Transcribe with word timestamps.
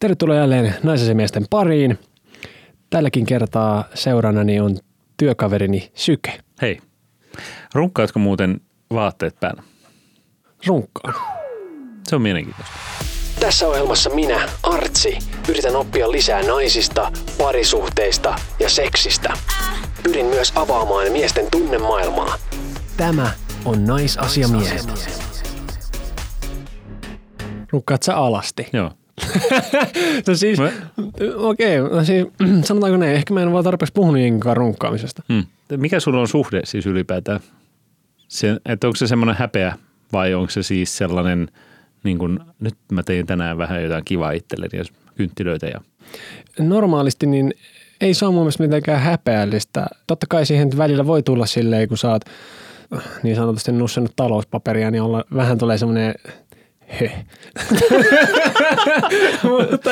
Tervetuloa 0.00 0.36
jälleen 0.36 0.74
naisasemiesten 0.82 1.46
pariin. 1.50 1.98
Tälläkin 2.90 3.26
kertaa 3.26 3.84
seurannani 3.94 4.60
on 4.60 4.76
työkaverini 5.16 5.90
Syke. 5.94 6.38
Hei, 6.62 6.80
runkkaatko 7.74 8.18
muuten 8.18 8.60
vaatteet 8.94 9.40
päällä? 9.40 9.62
Runkkaan. 10.66 11.14
Se 12.08 12.16
on 12.16 12.22
mielenkiintoista. 12.22 12.74
Tässä 13.40 13.68
ohjelmassa 13.68 14.10
minä, 14.10 14.48
Artsi, 14.62 15.18
yritän 15.48 15.76
oppia 15.76 16.10
lisää 16.10 16.42
naisista, 16.42 17.12
parisuhteista 17.38 18.34
ja 18.60 18.70
seksistä. 18.70 19.32
Pyrin 20.02 20.26
myös 20.26 20.52
avaamaan 20.56 21.12
miesten 21.12 21.46
tunnemaailmaa. 21.50 22.34
Tämä 22.96 23.30
on 23.64 23.86
naisasiamiehet. 23.86 24.86
Runkkaat 27.72 28.02
sä 28.02 28.16
alasti? 28.16 28.68
Joo. 28.72 28.90
no 30.26 30.34
siis, 30.34 30.58
okei, 31.36 31.78
no 31.78 32.04
siis, 32.04 32.26
sanotaanko 32.68 32.96
näin, 32.96 33.14
ehkä 33.14 33.34
mä 33.34 33.42
en 33.42 33.52
vaan 33.52 33.64
tarpeeksi 33.64 33.92
puhunut 33.92 34.22
jenkaan 34.22 34.56
runkkaamisesta. 34.56 35.22
Hmm. 35.32 35.44
Mikä 35.76 36.00
sulla 36.00 36.20
on 36.20 36.28
suhde 36.28 36.60
siis 36.64 36.86
ylipäätään? 36.86 37.40
Se, 38.28 38.56
että 38.66 38.86
onko 38.86 38.96
se 38.96 39.06
semmoinen 39.06 39.36
häpeä 39.36 39.74
vai 40.12 40.34
onko 40.34 40.50
se 40.50 40.62
siis 40.62 40.96
sellainen, 40.96 41.48
niin 42.04 42.18
kuin, 42.18 42.40
nyt 42.60 42.74
mä 42.92 43.02
tein 43.02 43.26
tänään 43.26 43.58
vähän 43.58 43.82
jotain 43.82 44.04
kivaa 44.04 44.32
itselleni 44.32 44.78
ja 44.78 44.84
kynttilöitä 45.16 45.66
ja 45.66 45.80
Normaalisti 46.58 47.26
niin 47.26 47.54
ei 48.00 48.14
se 48.14 48.24
ole 48.24 48.34
mun 48.34 48.42
mielestä 48.42 48.62
mitenkään 48.62 49.00
häpeällistä. 49.00 49.86
Totta 50.06 50.26
kai 50.28 50.46
siihen 50.46 50.70
välillä 50.76 51.06
voi 51.06 51.22
tulla 51.22 51.46
silleen, 51.46 51.88
kun 51.88 51.98
sä 51.98 52.10
oot 52.10 52.22
niin 53.22 53.36
sanotusti 53.36 53.72
nussannut 53.72 54.12
talouspaperia, 54.16 54.90
niin 54.90 55.02
olla, 55.02 55.24
vähän 55.34 55.58
tulee 55.58 55.78
semmoinen 55.78 56.14
mutta, 59.50 59.90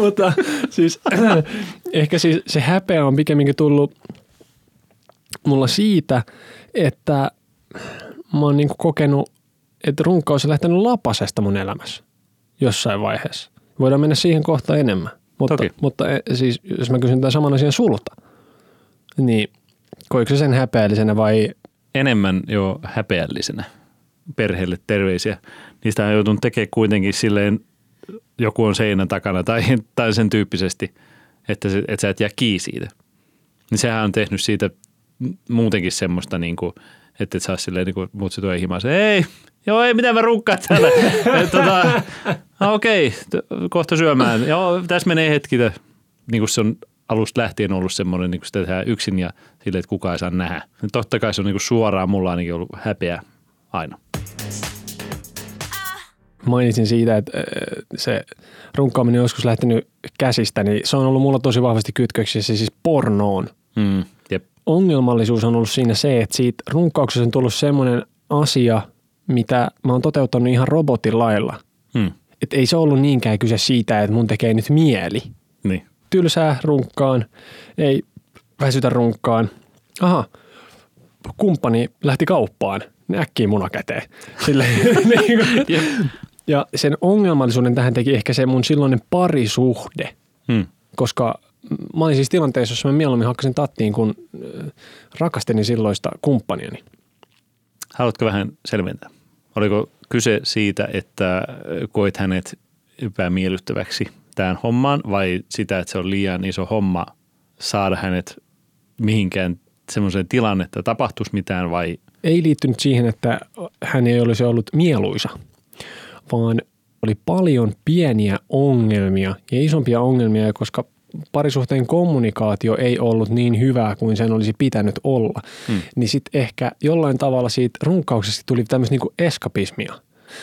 mutta 0.00 0.32
siis 0.70 1.00
ehkä 1.92 2.18
siis 2.18 2.42
se 2.46 2.60
häpeä 2.60 3.06
on 3.06 3.16
pikemminkin 3.16 3.56
tullut 3.56 3.94
mulla 5.46 5.66
siitä, 5.66 6.22
että 6.74 7.30
mä 8.32 8.40
oon 8.40 8.56
niinku 8.56 8.74
kokenut, 8.78 9.32
että 9.84 10.02
runkkaus 10.06 10.44
on 10.44 10.50
lähtenyt 10.50 10.78
lapasesta 10.78 11.42
mun 11.42 11.56
elämässä 11.56 12.04
jossain 12.60 13.00
vaiheessa. 13.00 13.50
Voidaan 13.80 14.00
mennä 14.00 14.14
siihen 14.14 14.42
kohtaan 14.42 14.80
enemmän. 14.80 15.10
Mutta, 15.38 15.56
Toki. 15.56 15.70
mutta 15.80 16.10
e, 16.10 16.20
siis, 16.34 16.60
jos 16.78 16.90
mä 16.90 16.98
kysyn 16.98 17.20
tämän 17.20 17.32
saman 17.32 17.54
asian 17.54 17.72
sulta, 17.72 18.16
niin 19.16 19.48
koiko 20.08 20.28
se 20.28 20.36
sen 20.36 20.52
häpeällisenä 20.52 21.16
vai 21.16 21.48
enemmän 21.94 22.42
jo 22.48 22.80
häpeällisenä 22.82 23.64
perheelle 24.36 24.78
terveisiä. 24.86 25.38
Niistä 25.84 26.06
on 26.06 26.12
joutunut 26.12 26.40
tekemään 26.40 26.68
kuitenkin 26.70 27.12
silleen, 27.12 27.60
joku 28.38 28.64
on 28.64 28.74
seinän 28.74 29.08
takana 29.08 29.44
tai, 29.44 29.62
tai 29.94 30.12
sen 30.12 30.30
tyyppisesti, 30.30 30.94
että, 31.48 31.68
se, 31.68 31.78
että 31.78 32.00
sä 32.00 32.08
et 32.08 32.20
jää 32.20 32.30
kiinni 32.36 32.58
siitä. 32.58 32.88
Niin 33.70 33.78
sehän 33.78 34.04
on 34.04 34.12
tehnyt 34.12 34.40
siitä 34.40 34.70
muutenkin 35.50 35.92
semmoista, 35.92 36.38
niin 36.38 36.56
kuin, 36.56 36.72
että 37.20 37.38
et 37.38 37.42
saa 37.42 37.56
silleen 37.56 37.86
niin 37.86 37.94
kuin 37.94 38.08
mutsi 38.12 38.40
tuo 38.40 38.50
himaan, 38.52 38.80
se, 38.80 39.12
ei, 39.12 39.24
joo 39.66 39.82
ei, 39.82 39.94
mitä 39.94 40.12
mä 40.12 40.22
runkkaan 40.22 40.58
täällä. 40.68 40.88
Et 41.42 41.50
tota, 41.50 42.02
"Ah, 42.60 42.72
okei, 42.72 43.10
t- 43.10 43.70
kohta 43.70 43.96
syömään. 43.96 44.48
Joo, 44.48 44.82
tässä 44.88 45.08
menee 45.08 45.30
hetki. 45.30 45.56
Niin 45.58 46.40
kuin 46.40 46.48
se 46.48 46.60
on 46.60 46.76
alusta 47.08 47.40
lähtien 47.40 47.72
ollut 47.72 47.92
semmoinen, 47.92 48.30
niin 48.30 48.40
kuin 48.40 48.46
sitä 48.46 48.60
tehdään 48.60 48.88
yksin 48.88 49.18
ja 49.18 49.30
silleen, 49.64 49.78
että 49.80 49.88
kukaan 49.88 50.12
ei 50.14 50.18
saa 50.18 50.30
nähdä. 50.30 50.62
Ja 50.82 50.88
totta 50.92 51.18
kai 51.18 51.34
se 51.34 51.40
on 51.40 51.44
niin 51.44 51.54
kuin 51.54 51.60
suoraan, 51.60 52.10
mulla 52.10 52.30
ainakin 52.30 52.54
ollut 52.54 52.68
häpeä 52.76 53.22
aina. 53.72 53.98
Mainitsin 56.48 56.86
siitä, 56.86 57.16
että 57.16 57.38
ö, 57.38 57.42
se 57.96 58.22
runkkaaminen 58.76 59.20
on 59.20 59.24
joskus 59.24 59.44
lähtenyt 59.44 59.88
käsistä, 60.18 60.64
niin 60.64 60.80
se 60.84 60.96
on 60.96 61.06
ollut 61.06 61.22
mulla 61.22 61.38
tosi 61.38 61.62
vahvasti 61.62 61.92
kytköksissä 61.92 62.56
siis 62.56 62.72
pornoon. 62.82 63.46
Mm, 63.76 64.04
jep. 64.30 64.44
Ongelmallisuus 64.66 65.44
on 65.44 65.54
ollut 65.56 65.70
siinä 65.70 65.94
se, 65.94 66.20
että 66.20 66.36
siitä 66.36 66.64
runkkauksessa 66.70 67.24
on 67.24 67.30
tullut 67.30 67.54
semmoinen 67.54 68.02
asia, 68.30 68.82
mitä 69.26 69.70
mä 69.84 69.92
oon 69.92 70.02
toteuttanut 70.02 70.48
ihan 70.48 70.68
robotin 70.68 71.18
lailla. 71.18 71.56
Mm, 71.94 72.12
Että 72.42 72.56
ei 72.56 72.66
se 72.66 72.76
ollut 72.76 73.00
niinkään 73.00 73.38
kyse 73.38 73.58
siitä, 73.58 74.00
että 74.02 74.14
mun 74.14 74.26
tekee 74.26 74.54
nyt 74.54 74.70
mieli. 74.70 75.22
niin. 75.64 75.82
Tylsää 76.10 76.56
runkkaan, 76.64 77.24
ei 77.78 78.02
väsytä 78.60 78.88
runkkaan. 78.88 79.50
Aha, 80.00 80.24
kumppani 81.36 81.88
lähti 82.04 82.24
kauppaan, 82.24 82.80
ne 83.08 83.18
äkkiä 83.18 83.48
muna 83.48 83.70
käteen. 83.70 84.02
Silleen, 84.46 84.78
niin 85.10 85.38
kuin. 85.66 85.66
Ja 86.48 86.66
sen 86.74 86.96
ongelmallisuuden 87.00 87.74
tähän 87.74 87.94
teki 87.94 88.14
ehkä 88.14 88.32
se 88.32 88.46
mun 88.46 88.64
silloinen 88.64 89.00
parisuhde, 89.10 90.14
Mm, 90.48 90.66
koska 90.96 91.40
mä 91.96 92.04
olin 92.04 92.16
siis 92.16 92.28
tilanteessa, 92.28 92.72
jossa 92.72 92.88
mä 92.88 92.94
mieluummin 92.94 93.26
hakkasin 93.26 93.54
tattiin, 93.54 93.92
kun 93.92 94.14
äh, 94.18 94.72
rakastelin 95.18 95.64
silloista 95.64 96.10
kumppaniani. 96.22 96.84
Haluatko 97.94 98.24
vähän 98.24 98.52
selventää? 98.66 99.10
Oliko 99.56 99.90
kyse 100.08 100.40
siitä, 100.44 100.88
että 100.92 101.42
koit 101.92 102.16
hänet 102.16 102.58
epämiellyttäväksi 103.02 104.06
tähän 104.34 104.58
hommaan 104.62 105.00
vai 105.10 105.40
sitä, 105.48 105.78
että 105.78 105.92
se 105.92 105.98
on 105.98 106.10
liian 106.10 106.44
iso 106.44 106.64
homma 106.64 107.06
saada 107.60 107.96
hänet 107.96 108.42
mihinkään 109.00 109.60
semmoiseen 109.92 110.28
tilanne, 110.28 110.64
että 110.64 110.82
tapahtuisi 110.82 111.30
mitään 111.34 111.70
vai 111.70 111.98
Ei 112.24 112.42
liittynyt 112.42 112.80
siihen, 112.80 113.06
että 113.06 113.40
hän 113.82 114.06
ei 114.06 114.20
olisi 114.20 114.44
ollut 114.44 114.70
mieluisa, 114.72 115.28
vaan 116.32 116.60
oli 117.02 117.14
paljon 117.26 117.72
pieniä 117.84 118.38
ongelmia 118.48 119.34
ja 119.52 119.62
isompia 119.64 120.00
ongelmia, 120.00 120.52
koska 120.52 120.84
parisuhteen 121.32 121.86
kommunikaatio 121.86 122.76
ei 122.76 122.98
ollut 122.98 123.28
niin 123.28 123.60
hyvää 123.60 123.96
kuin 123.96 124.16
sen 124.16 124.32
olisi 124.32 124.52
pitänyt 124.58 125.00
olla, 125.04 125.40
Hmm. 125.68 125.80
niin 125.96 126.08
sitten 126.08 126.40
ehkä 126.40 126.72
jollain 126.82 127.18
tavalla 127.18 127.48
siitä 127.48 127.78
runkkauksesta 127.82 128.42
tuli 128.46 128.64
tämmöistä 128.64 128.92
niinku 128.92 129.12
eskapismia. 129.18 129.94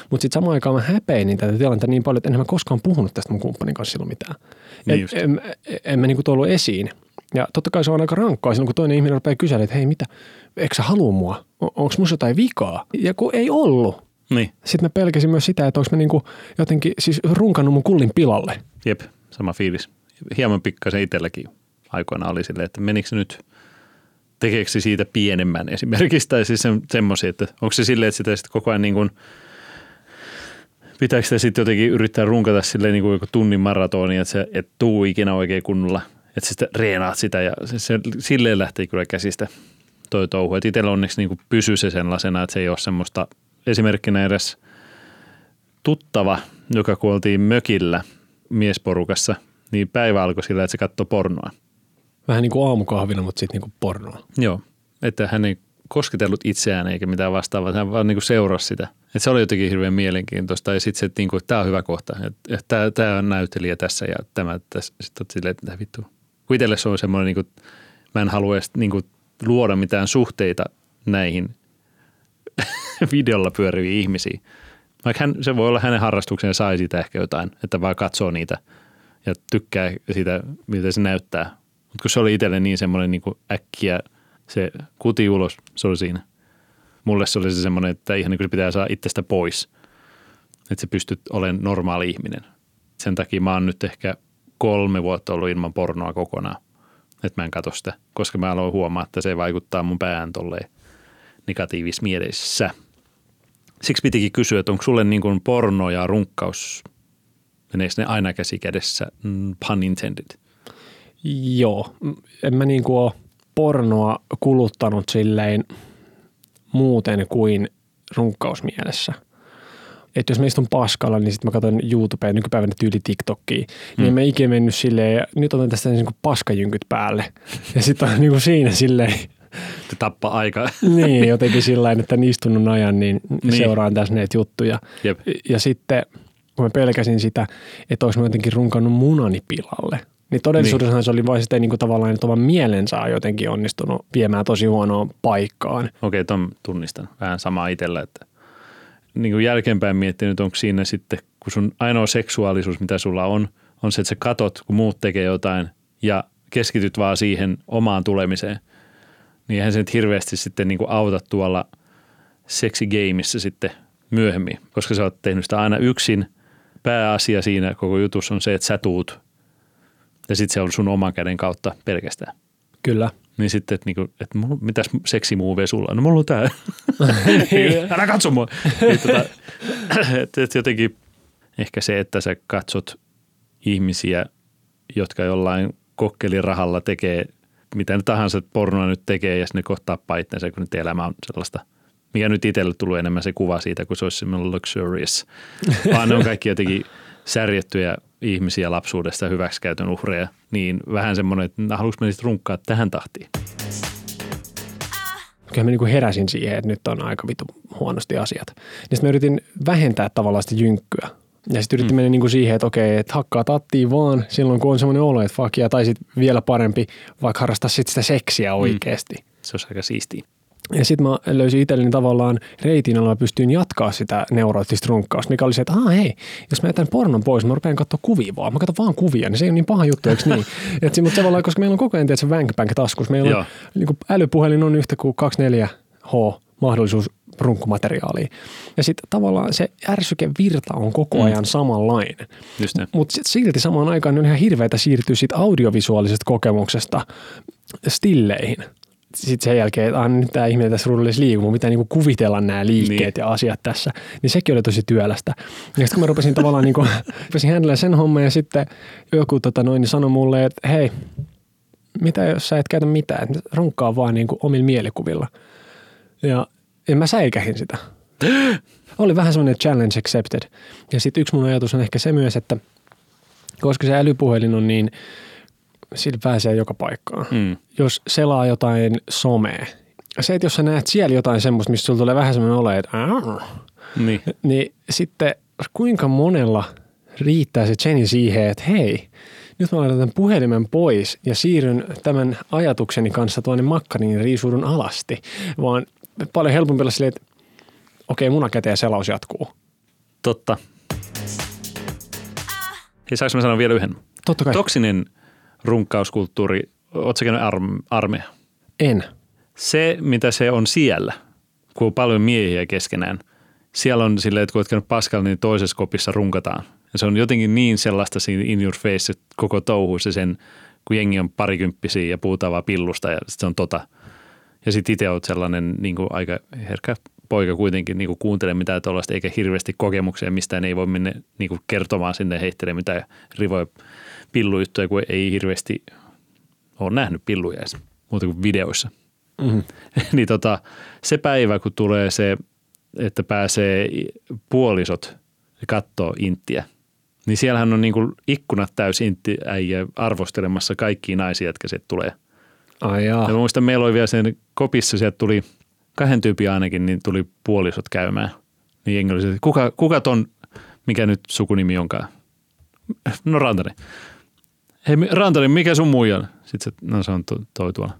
Mutta 0.09 0.22
sitten 0.22 0.41
samaan 0.41 0.53
aikaan 0.53 0.75
mä 0.75 0.81
häpeinin 0.81 1.38
tätä 1.38 1.57
tilannetta 1.57 1.88
niin 1.88 2.03
paljon, 2.03 2.18
että 2.18 2.29
en 2.29 2.38
mä 2.38 2.45
koskaan 2.45 2.79
puhunut 2.84 3.13
tästä 3.13 3.31
mun 3.34 3.41
kumppanin 3.41 3.74
kanssa 3.74 3.91
silloin 3.91 4.09
mitään. 4.09 4.35
Niin 4.85 5.03
Et 5.03 5.24
en, 5.24 5.41
en, 5.68 5.79
en 5.85 6.00
mä 6.00 6.07
niinku 6.07 6.24
tuollut 6.24 6.47
esiin. 6.47 6.90
Ja 7.34 7.47
totta 7.53 7.69
kai 7.69 7.84
se 7.84 7.91
on 7.91 8.01
aika 8.01 8.16
rankkaa 8.16 8.53
silloin, 8.53 8.68
kun 8.68 8.75
toinen 8.75 8.95
ihminen 8.95 9.13
rupeaa 9.13 9.35
kyselemään, 9.35 9.63
että 9.63 9.75
hei 9.75 9.85
mitä, 9.85 10.06
eikö 10.57 10.75
sä 10.75 10.84
halua 10.84 11.12
mua? 11.12 11.45
Onko 11.62 11.94
musta 11.97 12.13
jotain 12.13 12.35
vikaa? 12.35 12.85
Ja 12.94 13.13
kun 13.13 13.35
ei 13.35 13.50
ollut. 13.50 14.04
Niin, 14.30 14.50
Sitten 14.66 14.86
mä 14.86 14.90
pelkäsin 14.90 15.30
myös 15.30 15.46
sitä, 15.46 15.68
että 15.68 15.80
onko 15.80 15.90
mä 15.91 15.97
niinku 15.97 16.24
jotenkin 16.58 16.94
siis 17.00 17.22
runkannut 17.24 17.74
mun 17.74 17.84
kullin 17.84 18.12
pilalle. 18.16 18.62
jep, 18.86 19.02
sama 19.31 19.53
fiilis. 19.53 19.90
Hieman 20.38 20.62
pikkasen 20.62 21.02
itselläkin 21.02 21.46
aikoina 21.90 22.30
oli 22.30 22.44
silleen, 22.44 22.66
että 22.66 22.81
menikö 22.81 23.09
se 23.09 23.16
nyt, 23.16 23.40
tekeekö 24.40 24.72
se 24.72 24.80
siitä 24.80 25.06
pienemmän 25.13 25.69
esimerkiksi, 25.69 26.30
tai 26.30 26.46
siis 26.46 26.62
se, 26.62 26.69
semmoisia, 26.91 27.30
että 27.30 27.47
onko 27.62 27.72
se 27.74 27.84
silleen, 27.84 28.08
että 28.08 28.18
sitä 28.18 28.36
sitten 28.36 28.52
koko 28.52 28.72
ajan 28.72 28.81
niin 28.81 28.94
kuin, 28.94 29.09
pitääkö 31.00 31.24
sitä 31.24 31.38
sitten 31.38 31.62
jotenkin 31.62 31.90
yrittää 31.90 32.25
runkata 32.25 32.62
silleen 32.62 32.94
niin 32.94 33.03
kuin 33.03 33.13
joku 33.13 33.25
tunnin 33.31 33.59
maratoni, 33.59 34.18
että 34.18 34.31
se 34.31 34.47
et 34.53 34.69
tuu 34.80 35.06
ikinä 35.06 35.34
oikein 35.34 35.63
kunnolla, 35.63 36.02
että 36.38 36.47
sitten 36.47 36.68
reenaat 36.75 37.18
sitä 37.18 37.42
ja 37.42 37.53
se, 37.66 37.80
se, 37.80 38.00
silleen 38.19 38.59
lähtee 38.59 38.88
kyllä 38.88 39.06
käsistä 39.06 39.47
toi 40.09 40.28
touhu. 40.28 40.56
Että 40.56 40.68
itsellä 40.68 40.92
onneksi 40.92 41.22
niin 41.22 41.40
pysyy 41.50 41.78
se 41.78 41.90
sellaisena, 41.90 42.44
että 42.44 42.53
se 42.53 42.59
ei 42.59 42.69
ole 42.69 42.78
semmoista 42.78 43.28
esimerkkinä 43.67 44.25
edes 44.25 44.57
tuttava, 45.83 46.39
joka 46.73 46.95
kuoltiin 46.95 47.41
mökillä 47.41 48.01
miesporukassa, 48.49 49.35
niin 49.71 49.87
päivä 49.87 50.23
alkoi 50.23 50.43
sillä, 50.43 50.63
että 50.63 50.71
se 50.71 50.77
katsoi 50.77 51.05
pornoa. 51.05 51.49
Vähän 52.27 52.41
niin 52.41 52.51
kuin 52.51 52.67
aamukahvina, 52.67 53.21
mutta 53.21 53.39
sitten 53.39 53.53
niin 53.53 53.61
kuin 53.61 53.73
pornoa. 53.79 54.27
Joo, 54.37 54.61
että 55.01 55.27
hän 55.31 55.45
ei 55.45 55.57
kosketellut 55.87 56.39
itseään 56.43 56.87
eikä 56.87 57.05
mitään 57.05 57.31
vastaavaa, 57.31 57.73
hän 57.73 57.91
vaan 57.91 58.07
niin 58.07 58.15
kuin 58.15 58.23
seurasi 58.23 58.67
sitä. 58.67 58.87
Että 59.05 59.19
se 59.19 59.29
oli 59.29 59.39
jotenkin 59.39 59.69
hirveän 59.69 59.93
mielenkiintoista 59.93 60.73
ja 60.73 60.79
sitten 60.79 60.99
se, 60.99 61.05
että, 61.05 61.21
niin 61.21 61.29
kuin, 61.29 61.37
että 61.37 61.47
tämä 61.47 61.61
on 61.61 61.67
hyvä 61.67 61.83
kohta, 61.83 62.13
että, 62.49 62.91
tämä, 62.91 63.17
on 63.17 63.29
näyttelijä 63.29 63.75
tässä 63.75 64.05
ja 64.05 64.15
tämä 64.33 64.59
tässä. 64.69 64.94
Sitten 65.01 65.25
silleen, 65.33 65.51
että 65.51 65.65
mitä 65.65 65.79
vittu. 65.79 66.01
Kun 66.45 66.56
itselle 66.56 66.77
se 66.77 66.89
on 66.89 66.97
semmoinen, 66.97 67.25
niin 67.25 67.35
kuin, 67.35 67.47
mä 68.15 68.21
en 68.21 68.29
halua 68.29 68.56
edes 68.56 68.71
niin 68.77 68.91
kuin, 68.91 69.03
luoda 69.45 69.75
mitään 69.75 70.07
suhteita 70.07 70.63
näihin 71.06 71.56
videolla 73.12 73.52
pyöriviin 73.52 74.02
ihmisiin. 74.02 74.42
Vaikka 75.06 75.24
hän, 75.24 75.36
se 75.42 75.56
voi 75.56 75.68
olla 75.68 75.80
hänen 75.80 76.00
harrastuksensa 76.00 76.57
sai 76.57 76.78
siitä 76.78 77.00
ehkä 77.00 77.19
jotain, 77.19 77.52
että 77.63 77.81
vaan 77.81 77.96
katsoo 77.96 78.31
niitä 78.31 78.57
ja 79.25 79.34
tykkää 79.52 79.92
siitä, 80.12 80.44
miltä 80.68 80.92
se 80.92 81.02
näyttää. 81.02 81.57
Mutta 81.80 82.02
kun 82.02 82.10
se 82.10 82.19
oli 82.19 82.34
itselle 82.34 82.60
niin 82.60 82.78
semmoinen 82.78 83.12
niin 83.12 83.22
äkkiä 83.52 84.00
se 84.50 84.72
kuti 85.00 85.30
ulos, 85.30 85.57
se 85.75 85.88
oli 85.88 85.98
siinä. 85.98 86.22
Mulle 87.06 87.25
se 87.25 87.40
oli 87.40 87.52
se 87.52 87.62
semmoinen, 87.62 87.92
että 87.92 88.16
ihan 88.16 88.31
niin 88.31 88.38
kuin 88.38 88.46
se 88.46 88.50
pitää 88.50 88.72
saada 88.72 88.88
itsestä 88.90 89.24
pois. 89.24 89.69
Että 90.72 90.81
se 90.81 90.88
pystyt 90.88 91.22
olemaan 91.30 91.63
normaali 91.63 92.10
ihminen. 92.10 92.42
Sen 92.98 93.16
takia 93.16 93.42
mä 93.42 93.54
oon 93.54 93.66
nyt 93.66 93.84
ehkä 93.84 94.16
kolme 94.57 95.04
vuotta 95.04 95.34
ollut 95.34 95.50
ilman 95.50 95.74
pornoa 95.74 96.13
kokonaan. 96.13 96.56
Että 97.24 97.42
mä 97.42 97.46
en 97.46 97.52
katso 97.52 97.72
sitä, 97.72 97.94
koska 98.13 98.38
mä 98.38 98.52
aloin 98.52 98.74
huomaa, 98.74 99.04
että 99.04 99.22
se 99.22 99.38
vaikuttaa 99.38 99.84
mun 99.84 100.00
päähän 100.00 100.34
tolleen 100.34 100.69
negatiivis 101.47 102.01
mielessä. 102.01 102.69
Siksi 103.81 104.01
pitikin 104.01 104.31
kysyä, 104.31 104.59
että 104.59 104.71
onko 104.71 104.83
sulle 104.83 105.03
niin 105.03 105.21
kuin 105.21 105.42
porno 105.42 105.89
ja 105.89 106.07
runkkaus 106.07 106.83
Meneekö 107.75 107.94
ne 107.97 108.06
aina 108.06 108.33
käsi 108.33 108.59
kädessä, 108.59 109.07
mm, 109.24 109.56
pun 109.68 109.83
intended? 109.83 110.25
Joo, 111.57 111.95
en 112.44 112.56
mä 112.56 112.65
niinku 112.65 112.97
ole 112.97 113.12
pornoa 113.56 114.19
kuluttanut 114.39 115.03
silleen 115.12 115.63
muuten 116.71 117.25
kuin 117.30 117.69
runkkausmielessä. 118.15 119.13
Että 120.15 120.31
jos 120.31 120.39
mä 120.39 120.45
istun 120.45 120.68
paskalla, 120.69 121.19
niin 121.19 121.31
sitten 121.31 121.47
mä 121.47 121.51
katson 121.51 121.80
YouTubea 121.92 122.33
nykypäivänä 122.33 122.74
tyyli 122.80 123.00
TikTokia, 123.03 123.65
mm. 123.97 124.03
niin 124.03 124.13
mä 124.13 124.21
ikinä 124.21 124.50
mennyt 124.50 124.75
silleen, 124.75 125.15
ja 125.15 125.27
nyt 125.36 125.53
otan 125.53 125.69
tästä 125.69 125.89
niin 125.89 126.06
paskajynkyt 126.21 126.86
päälle. 126.89 127.33
Ja 127.75 127.81
sitten 127.81 128.09
on 128.09 128.19
niin 128.21 128.31
kuin 128.31 128.42
siinä 128.42 128.71
silleen, 128.71 129.13
tappaa 130.00 130.31
aikaa. 130.31 130.69
niin, 130.96 131.28
jotenkin 131.28 131.62
sillä 131.62 131.92
että 131.92 132.16
istunut 132.25 132.68
ajan, 132.68 133.00
niin, 133.00 133.22
niin, 133.44 133.54
seuraan 133.54 133.94
tässä 133.94 134.13
näitä 134.13 134.38
juttuja. 134.38 134.80
Jep. 135.04 135.19
Ja 135.50 135.60
sitten 135.60 136.06
kun 136.56 136.66
mä 136.66 136.69
pelkäsin 136.69 137.19
sitä, 137.19 137.48
että 137.90 138.06
olisi 138.06 138.19
mä 138.19 138.25
jotenkin 138.25 138.54
runkannut 138.54 138.94
munani 138.94 139.40
pilalle, 139.48 140.00
niin 140.31 140.42
todellisuudessa 140.42 140.96
niin. 140.96 141.04
se 141.04 141.12
oli 141.12 141.25
vain 141.25 141.42
sitten 141.42 141.62
niin 141.62 141.69
kuin 141.69 141.80
tavallaan, 141.80 142.13
että 142.13 142.28
oman 142.28 142.40
mielensä 142.40 142.98
on 142.98 143.12
jotenkin 143.12 143.50
onnistunut 143.50 144.06
viemään 144.13 144.46
tosi 144.46 144.66
huonoon 144.66 145.10
paikkaan. 145.22 145.90
Okei, 146.02 146.25
ton 146.25 146.52
tunnistan. 146.63 147.10
Vähän 147.22 147.40
sama 147.40 147.68
itsellä, 147.68 148.02
että 148.02 148.25
niin 149.13 149.31
kuin 149.31 149.46
jälkeenpäin 149.46 149.96
miettinyt, 149.96 150.40
onko 150.40 150.56
siinä 150.56 150.84
sitten, 150.86 151.19
kun 151.40 151.52
sun 151.52 151.72
ainoa 151.80 152.07
seksuaalisuus, 152.07 152.80
mitä 152.80 152.98
sulla 152.98 153.25
on, 153.25 153.48
on 153.84 153.92
se, 153.92 154.02
että 154.02 154.10
sä 154.10 154.16
katot, 154.19 154.62
kun 154.68 154.75
muut 154.75 155.00
tekee 155.02 155.24
jotain 155.24 155.68
ja 156.02 156.24
keskityt 156.50 156.98
vaan 156.98 157.18
siihen 157.18 157.57
omaan 157.68 158.04
tulemiseen. 158.04 158.60
Niin 159.47 159.57
eihän 159.57 159.74
se 159.74 159.80
nyt 159.80 159.94
hirveästi 159.94 160.38
sitten 160.38 160.68
niin 160.68 160.77
kuin 160.77 160.89
auta 160.89 161.19
tuolla 161.30 161.68
seksigeimissä 162.47 163.39
sitten 163.39 163.71
myöhemmin, 164.09 164.57
koska 164.71 164.95
sä 164.95 165.03
oot 165.03 165.21
tehnyt 165.21 165.45
sitä 165.45 165.62
aina 165.62 165.77
yksin. 165.77 166.25
Pääasia 166.83 167.42
siinä 167.42 167.74
koko 167.74 167.97
jutussa 167.97 168.33
on 168.33 168.42
se, 168.42 168.53
että 168.53 168.68
sä 168.68 168.77
tuut 168.77 169.25
ja 170.30 170.36
sitten 170.36 170.53
se 170.53 170.62
on 170.62 170.71
sun 170.71 170.88
oman 170.88 171.13
käden 171.13 171.38
kautta 171.38 171.75
pelkästään. 171.86 172.36
Kyllä. 172.83 173.09
Niin 173.38 173.50
sitten, 173.50 173.75
että, 173.75 173.86
niinku, 173.86 174.01
että 174.01 174.38
mulla, 174.38 174.57
mitäs 174.62 174.89
seksimuoveja 175.06 175.68
sulla 175.68 175.88
on? 175.89 175.97
No 175.97 176.03
mulla 176.03 176.19
on 176.19 176.25
tää. 176.25 176.42
Älä 177.95 178.07
katso 178.07 178.31
mua. 178.31 178.47
Niin, 178.81 179.00
tota, 179.00 179.25
että, 180.21 180.44
että 180.44 180.57
jotenkin 180.57 180.97
ehkä 181.57 181.81
se, 181.81 182.00
että 182.00 182.21
sä 182.21 182.36
katsot 182.47 183.00
ihmisiä, 183.65 184.25
jotka 184.95 185.24
jollain 185.24 185.74
kokkelirahalla 185.95 186.81
tekee 186.81 187.25
mitä 187.75 188.00
tahansa 188.06 188.42
pornoa 188.54 188.88
nyt 188.88 189.01
tekee 189.06 189.38
ja 189.38 189.45
ne 189.54 189.63
kohtaa 189.63 190.18
itsensä, 190.19 190.51
kun 190.51 190.62
nyt 190.62 190.74
elämä 190.74 191.06
on 191.06 191.13
sellaista, 191.25 191.60
mikä 192.13 192.30
nyt 192.30 192.45
itselle 192.45 192.74
tullut 192.77 192.98
enemmän 192.98 193.24
se 193.24 193.33
kuva 193.33 193.62
siitä, 193.62 193.86
kun 193.86 193.98
se 193.98 194.06
olisi 194.06 194.18
semmoinen 194.18 194.51
luxurious. 194.51 195.25
Vaan 195.94 196.10
ne 196.10 196.16
on 196.16 196.24
kaikki 196.24 196.50
jotenkin 196.50 196.83
särjettyjä 197.25 197.98
ihmisiä 198.22 198.72
lapsuudesta 198.72 199.30
hyväksikäytön 199.30 199.89
uhreja, 199.89 200.27
niin 200.51 200.80
vähän 200.94 201.16
semmoinen, 201.16 201.45
että 201.45 201.77
haluaisin 201.77 202.07
mä 202.07 202.12
runkkaa 202.24 202.57
tähän 202.66 202.92
tahtiin. 202.92 203.30
Kyllä 205.54 205.63
mä 205.63 205.71
niin 205.71 205.88
heräsin 205.88 206.30
siihen, 206.30 206.57
että 206.57 206.68
nyt 206.68 206.88
on 206.88 207.01
aika 207.01 207.28
vitu 207.28 207.45
huonosti 207.80 208.18
asiat. 208.18 208.48
Niin 208.56 208.63
sitten 208.81 209.07
mä 209.07 209.10
yritin 209.10 209.42
vähentää 209.66 210.10
tavallaan 210.10 210.44
sitä 210.44 210.56
jynkkyä. 210.56 211.10
Ja 211.53 211.62
sitten 211.62 211.77
yritin 211.80 211.94
mm. 211.94 211.95
mennä 211.95 212.09
niin 212.09 212.21
kuin 212.21 212.31
siihen, 212.31 212.56
että 212.56 212.68
okei, 212.68 212.97
että 212.97 213.13
hakkaa 213.13 213.44
tattiin 213.44 213.89
vaan 213.89 214.25
silloin, 214.27 214.59
kun 214.59 214.71
on 214.71 214.80
semmoinen 214.80 215.03
olo, 215.03 215.21
että 215.21 215.36
fuck 215.36 215.57
yeah, 215.57 215.69
tai 215.69 215.86
sitten 215.86 216.07
vielä 216.19 216.42
parempi, 216.42 216.88
vaikka 217.21 217.39
harrastaa 217.39 217.69
sitten 217.69 217.92
sitä 217.92 218.01
seksiä 218.01 218.56
oikeasti. 218.56 219.15
Mm. 219.15 219.25
Se 219.42 219.51
olisi 219.53 219.68
aika 219.69 219.81
siistiä. 219.81 220.24
Ja 220.74 220.86
sitten 220.86 221.07
mä 221.07 221.18
löysin 221.25 221.62
itselleni 221.62 221.92
tavallaan 221.92 222.39
reitin, 222.62 222.95
jolla 222.95 223.15
pystyin 223.15 223.51
jatkaa 223.51 223.92
sitä 223.92 224.25
neuroottista 224.31 224.88
runkkausta, 224.89 225.30
mikä 225.30 225.45
oli 225.45 225.53
se, 225.53 225.62
että 225.62 225.74
hei, 225.89 226.13
jos 226.51 226.63
mä 226.63 226.69
jätän 226.69 226.88
pornon 226.88 227.24
pois, 227.24 227.45
mä 227.45 227.56
rupean 227.56 227.75
katsoa 227.75 228.00
kuvia 228.01 228.33
vaan. 228.36 228.53
Mä 228.53 228.59
katson 228.59 228.86
vaan 228.86 228.95
kuvia, 228.95 229.30
niin 229.30 229.38
se 229.38 229.45
ei 229.45 229.50
ole 229.50 229.53
niin 229.53 229.65
paha 229.65 229.86
juttu, 229.86 230.09
eikö 230.09 230.24
niin? 230.25 230.45
Et, 230.81 231.01
mutta 231.01 231.15
tavallaan, 231.15 231.44
koska 231.44 231.59
meillä 231.59 231.74
on 231.74 231.77
koko 231.77 231.97
ajan 231.97 232.07
se 232.15 232.30
Vank 232.30 232.51
taskussa, 232.75 233.12
meillä 233.12 233.38
on 233.38 233.45
niin 233.75 233.88
älypuhelin 234.09 234.63
on 234.63 234.75
yhtä 234.75 234.95
kuin 234.95 235.15
24H 235.21 236.39
mahdollisuus 236.62 237.09
runkkumateriaalia. 237.39 238.27
Ja 238.77 238.83
sitten 238.83 239.07
tavallaan 239.09 239.53
se 239.53 239.69
ärsykevirta 239.89 240.73
on 240.75 240.93
koko 240.93 241.17
mm. 241.17 241.23
ajan 241.23 241.39
mm. 241.39 241.45
samanlainen. 241.45 242.27
Mutta 242.93 243.19
silti 243.25 243.59
samaan 243.59 243.87
aikaan 243.87 244.19
on 244.19 244.25
ihan 244.25 244.37
hirveätä 244.37 244.77
siirtyä 244.77 245.15
siitä 245.15 245.35
audiovisuaalisesta 245.35 246.23
kokemuksesta 246.25 247.05
stilleihin 247.87 248.57
sitten 249.15 249.43
sen 249.51 249.57
jälkeen, 249.57 249.87
että 249.87 250.07
nyt 250.07 250.29
tämä 250.33 250.45
ihminen 250.45 250.71
tässä 250.71 250.87
ruudullisesti 250.87 251.25
liikkuu, 251.25 251.43
mun 251.43 251.53
pitää 251.53 251.69
niinku 251.69 251.85
kuvitella 251.85 252.41
nämä 252.41 252.65
liikkeet 252.65 253.15
niin. 253.15 253.23
ja 253.23 253.27
asiat 253.27 253.59
tässä, 253.63 253.91
niin 254.21 254.29
sekin 254.29 254.53
oli 254.53 254.61
tosi 254.61 254.81
työlästä. 254.85 255.33
Ja 255.37 255.43
sitten 255.65 255.89
kun 255.91 255.99
mä 255.99 256.05
rupesin 256.05 256.33
tavallaan 256.33 256.63
niinku, 256.63 256.87
rupesin 257.25 257.51
hänellä 257.51 257.75
sen 257.75 257.93
homman 257.93 258.23
ja 258.23 258.31
sitten 258.31 258.65
joku 259.11 259.39
tota 259.39 259.63
noin, 259.63 259.81
niin 259.81 259.89
sanoi 259.89 260.09
mulle, 260.09 260.45
että 260.45 260.67
hei, 260.67 260.91
mitä 262.01 262.23
jos 262.23 262.47
sä 262.49 262.57
et 262.57 262.67
käytä 262.67 262.85
mitään, 262.85 263.23
että 263.23 263.49
runkkaa 263.53 263.95
vaan 263.95 264.13
niinku 264.13 264.37
omilla 264.43 264.65
mielikuvilla. 264.65 265.27
Ja 266.23 266.47
en 266.87 266.97
mä 266.97 267.07
säikähin 267.07 267.57
sitä. 267.57 267.77
oli 268.97 269.15
vähän 269.15 269.33
semmoinen 269.33 269.57
challenge 269.57 269.99
accepted. 269.99 270.49
Ja 270.93 270.99
sitten 270.99 271.21
yksi 271.21 271.35
mun 271.35 271.45
ajatus 271.45 271.73
on 271.73 271.81
ehkä 271.81 271.99
se 271.99 272.11
myös, 272.11 272.35
että 272.35 272.57
koska 273.61 273.87
se 273.87 273.95
älypuhelin 273.95 274.55
on 274.55 274.67
niin– 274.67 274.91
sillä 275.95 276.19
pääsee 276.23 276.55
joka 276.55 276.73
paikkaan. 276.73 277.25
Mm. 277.31 277.57
Jos 277.77 278.01
selaa 278.07 278.45
jotain 278.45 278.93
somea, 279.09 279.65
se, 280.19 280.35
että 280.35 280.45
jos 280.45 280.55
sä 280.55 280.63
näet 280.63 280.87
siellä 280.87 281.15
jotain 281.15 281.41
semmoista, 281.41 281.71
missä 281.71 281.85
sulla 281.85 281.99
tulee 281.99 282.15
vähän 282.15 282.33
semmoinen 282.33 282.57
olo, 282.57 282.71
että 282.71 282.89
niin. 283.95 284.21
niin 284.43 284.73
sitten 284.89 285.35
kuinka 285.73 286.07
monella 286.07 286.63
riittää 287.19 287.65
se 287.65 287.73
Jenny 287.85 288.07
siihen, 288.07 288.47
että 288.47 288.63
hei, 288.63 289.07
nyt 289.59 289.71
mä 289.71 289.77
laitan 289.77 289.97
tämän 289.97 290.13
puhelimen 290.15 290.67
pois 290.67 291.19
ja 291.25 291.35
siirryn 291.35 291.85
tämän 292.03 292.37
ajatukseni 292.51 293.09
kanssa 293.09 293.41
tuonne 293.41 293.63
makkarin 293.63 294.21
riisuudun 294.21 294.63
alasti, 294.63 295.21
vaan 295.61 295.85
paljon 296.33 296.53
helpompi 296.53 296.81
olla 296.81 296.91
silleen, 296.91 297.13
että 297.15 297.35
okei, 298.07 298.29
munakäteen 298.29 298.77
selaus 298.77 299.07
jatkuu. 299.07 299.47
Totta. 300.21 300.57
Hei, 303.12 303.17
saanko 303.17 303.38
mä 303.38 303.41
sanoa 303.41 303.57
vielä 303.57 303.73
yhden? 303.73 303.95
Totta 304.25 304.44
kai. 304.44 304.53
Toksinen 304.53 305.06
runkkauskulttuuri, 305.63 306.69
ootko 306.94 307.25
käynyt 307.25 307.41
arm, 307.41 307.79
armeija? 307.89 308.23
En. 308.79 309.03
Se, 309.57 309.97
mitä 310.01 310.31
se 310.31 310.51
on 310.51 310.67
siellä, 310.67 311.13
kun 311.73 311.88
on 311.88 311.94
paljon 311.94 312.21
miehiä 312.21 312.65
keskenään, 312.65 313.19
siellä 313.75 314.06
on 314.06 314.19
silleen, 314.19 314.44
että 314.44 314.53
kun 314.53 314.59
oot 314.59 314.68
käynyt 314.68 314.88
paskalla, 314.88 315.23
niin 315.23 315.38
toisessa 315.38 315.75
kopissa 315.75 316.11
runkataan. 316.11 316.63
Ja 316.94 317.00
se 317.00 317.06
on 317.06 317.18
jotenkin 317.18 317.56
niin 317.56 317.77
sellaista 317.77 318.19
siinä 318.19 318.44
in 318.45 318.61
your 318.61 318.75
face, 318.75 319.11
että 319.11 319.25
koko 319.35 319.61
touhu 319.61 320.00
se 320.00 320.11
sen, 320.11 320.38
kun 320.85 320.97
jengi 320.97 321.19
on 321.19 321.30
parikymppisiä 321.30 322.04
ja 322.04 322.18
puhutaan 322.18 322.51
vaan 322.51 322.63
pillusta 322.63 323.11
ja 323.11 323.19
se 323.28 323.45
on 323.45 323.56
tota. 323.56 323.87
Ja 324.66 324.72
sitten 324.72 324.94
itse 324.94 325.10
oot 325.10 325.24
sellainen 325.24 325.76
niin 325.80 325.95
kuin 325.95 326.07
aika 326.12 326.40
herkkä 326.69 326.95
poika 327.30 327.56
kuitenkin 327.56 327.98
niin 327.98 328.07
kuin 328.07 328.19
kuuntele 328.19 328.54
mitään 328.54 328.81
tuollaista, 328.81 329.14
eikä 329.14 329.31
hirveästi 329.38 329.74
kokemuksia, 329.78 330.31
mistä 330.31 330.57
ei 330.57 330.76
voi 330.76 330.86
mennä 330.86 331.14
niin 331.38 331.50
kuin 331.50 331.60
kertomaan 331.68 332.14
sinne 332.14 332.42
heittelemään 332.42 332.76
mitään 332.76 333.04
rivoja 333.40 333.68
pillujuttuja, 334.31 334.88
kun 334.88 335.04
ei 335.10 335.31
hirveästi 335.31 335.84
ole 336.80 336.95
nähnyt 336.95 337.22
pilluja 337.26 337.60
edes, 337.60 337.78
muuta 338.12 338.26
kuin 338.26 338.44
videoissa. 338.44 338.90
Mm-hmm. 339.42 339.64
niin 340.14 340.28
tota, 340.28 340.60
se 341.04 341.18
päivä, 341.18 341.60
kun 341.60 341.74
tulee 341.74 342.12
se, 342.12 342.38
että 342.98 343.24
pääsee 343.24 343.90
puolisot 344.50 345.16
kattoo 345.68 346.14
inttiä, 346.19 346.64
niin 347.26 347.38
siellähän 347.38 347.74
on 347.74 347.81
niin 347.81 347.94
kuin 347.94 348.12
ikkunat 348.28 348.74
täys 348.76 349.02
inttiäijä 349.02 349.86
arvostelemassa 349.95 350.76
kaikkia 350.76 351.16
naisia, 351.16 351.50
jotka 351.50 351.68
sieltä 351.68 351.86
tulee. 351.88 352.12
Ai 352.81 353.06
jaa. 353.06 353.24
Ja 353.24 353.30
mä 353.30 353.38
muistan, 353.38 353.64
meillä 353.64 353.86
oli 353.86 353.94
vielä 353.94 354.07
sen 354.07 354.38
kopissa, 354.56 354.97
sieltä 354.97 355.18
tuli 355.18 355.44
kahden 355.97 356.21
tyypin 356.21 356.52
ainakin, 356.52 356.85
niin 356.85 357.00
tuli 357.04 357.26
puolisot 357.44 357.90
käymään. 357.90 358.31
Niin 358.85 358.95
jengi 358.95 359.14
oli 359.14 359.21
se, 359.21 359.38
kuka, 359.42 359.71
kuka 359.71 360.02
ton, 360.02 360.26
mikä 360.88 361.06
nyt 361.06 361.19
sukunimi 361.30 361.78
onkaan? 361.78 362.07
No 363.26 363.40
Rantanen 363.40 363.76
hei 364.88 364.95
Rantanen, 365.12 365.52
mikä 365.52 365.76
sun 365.76 365.88
muija 365.88 366.18
on? 366.18 366.28
Sitten 366.44 366.62
se, 366.62 366.71
no 366.81 367.04
se 367.04 367.12
on 367.12 367.24
toi 367.54 367.74
tuolla. 367.74 367.94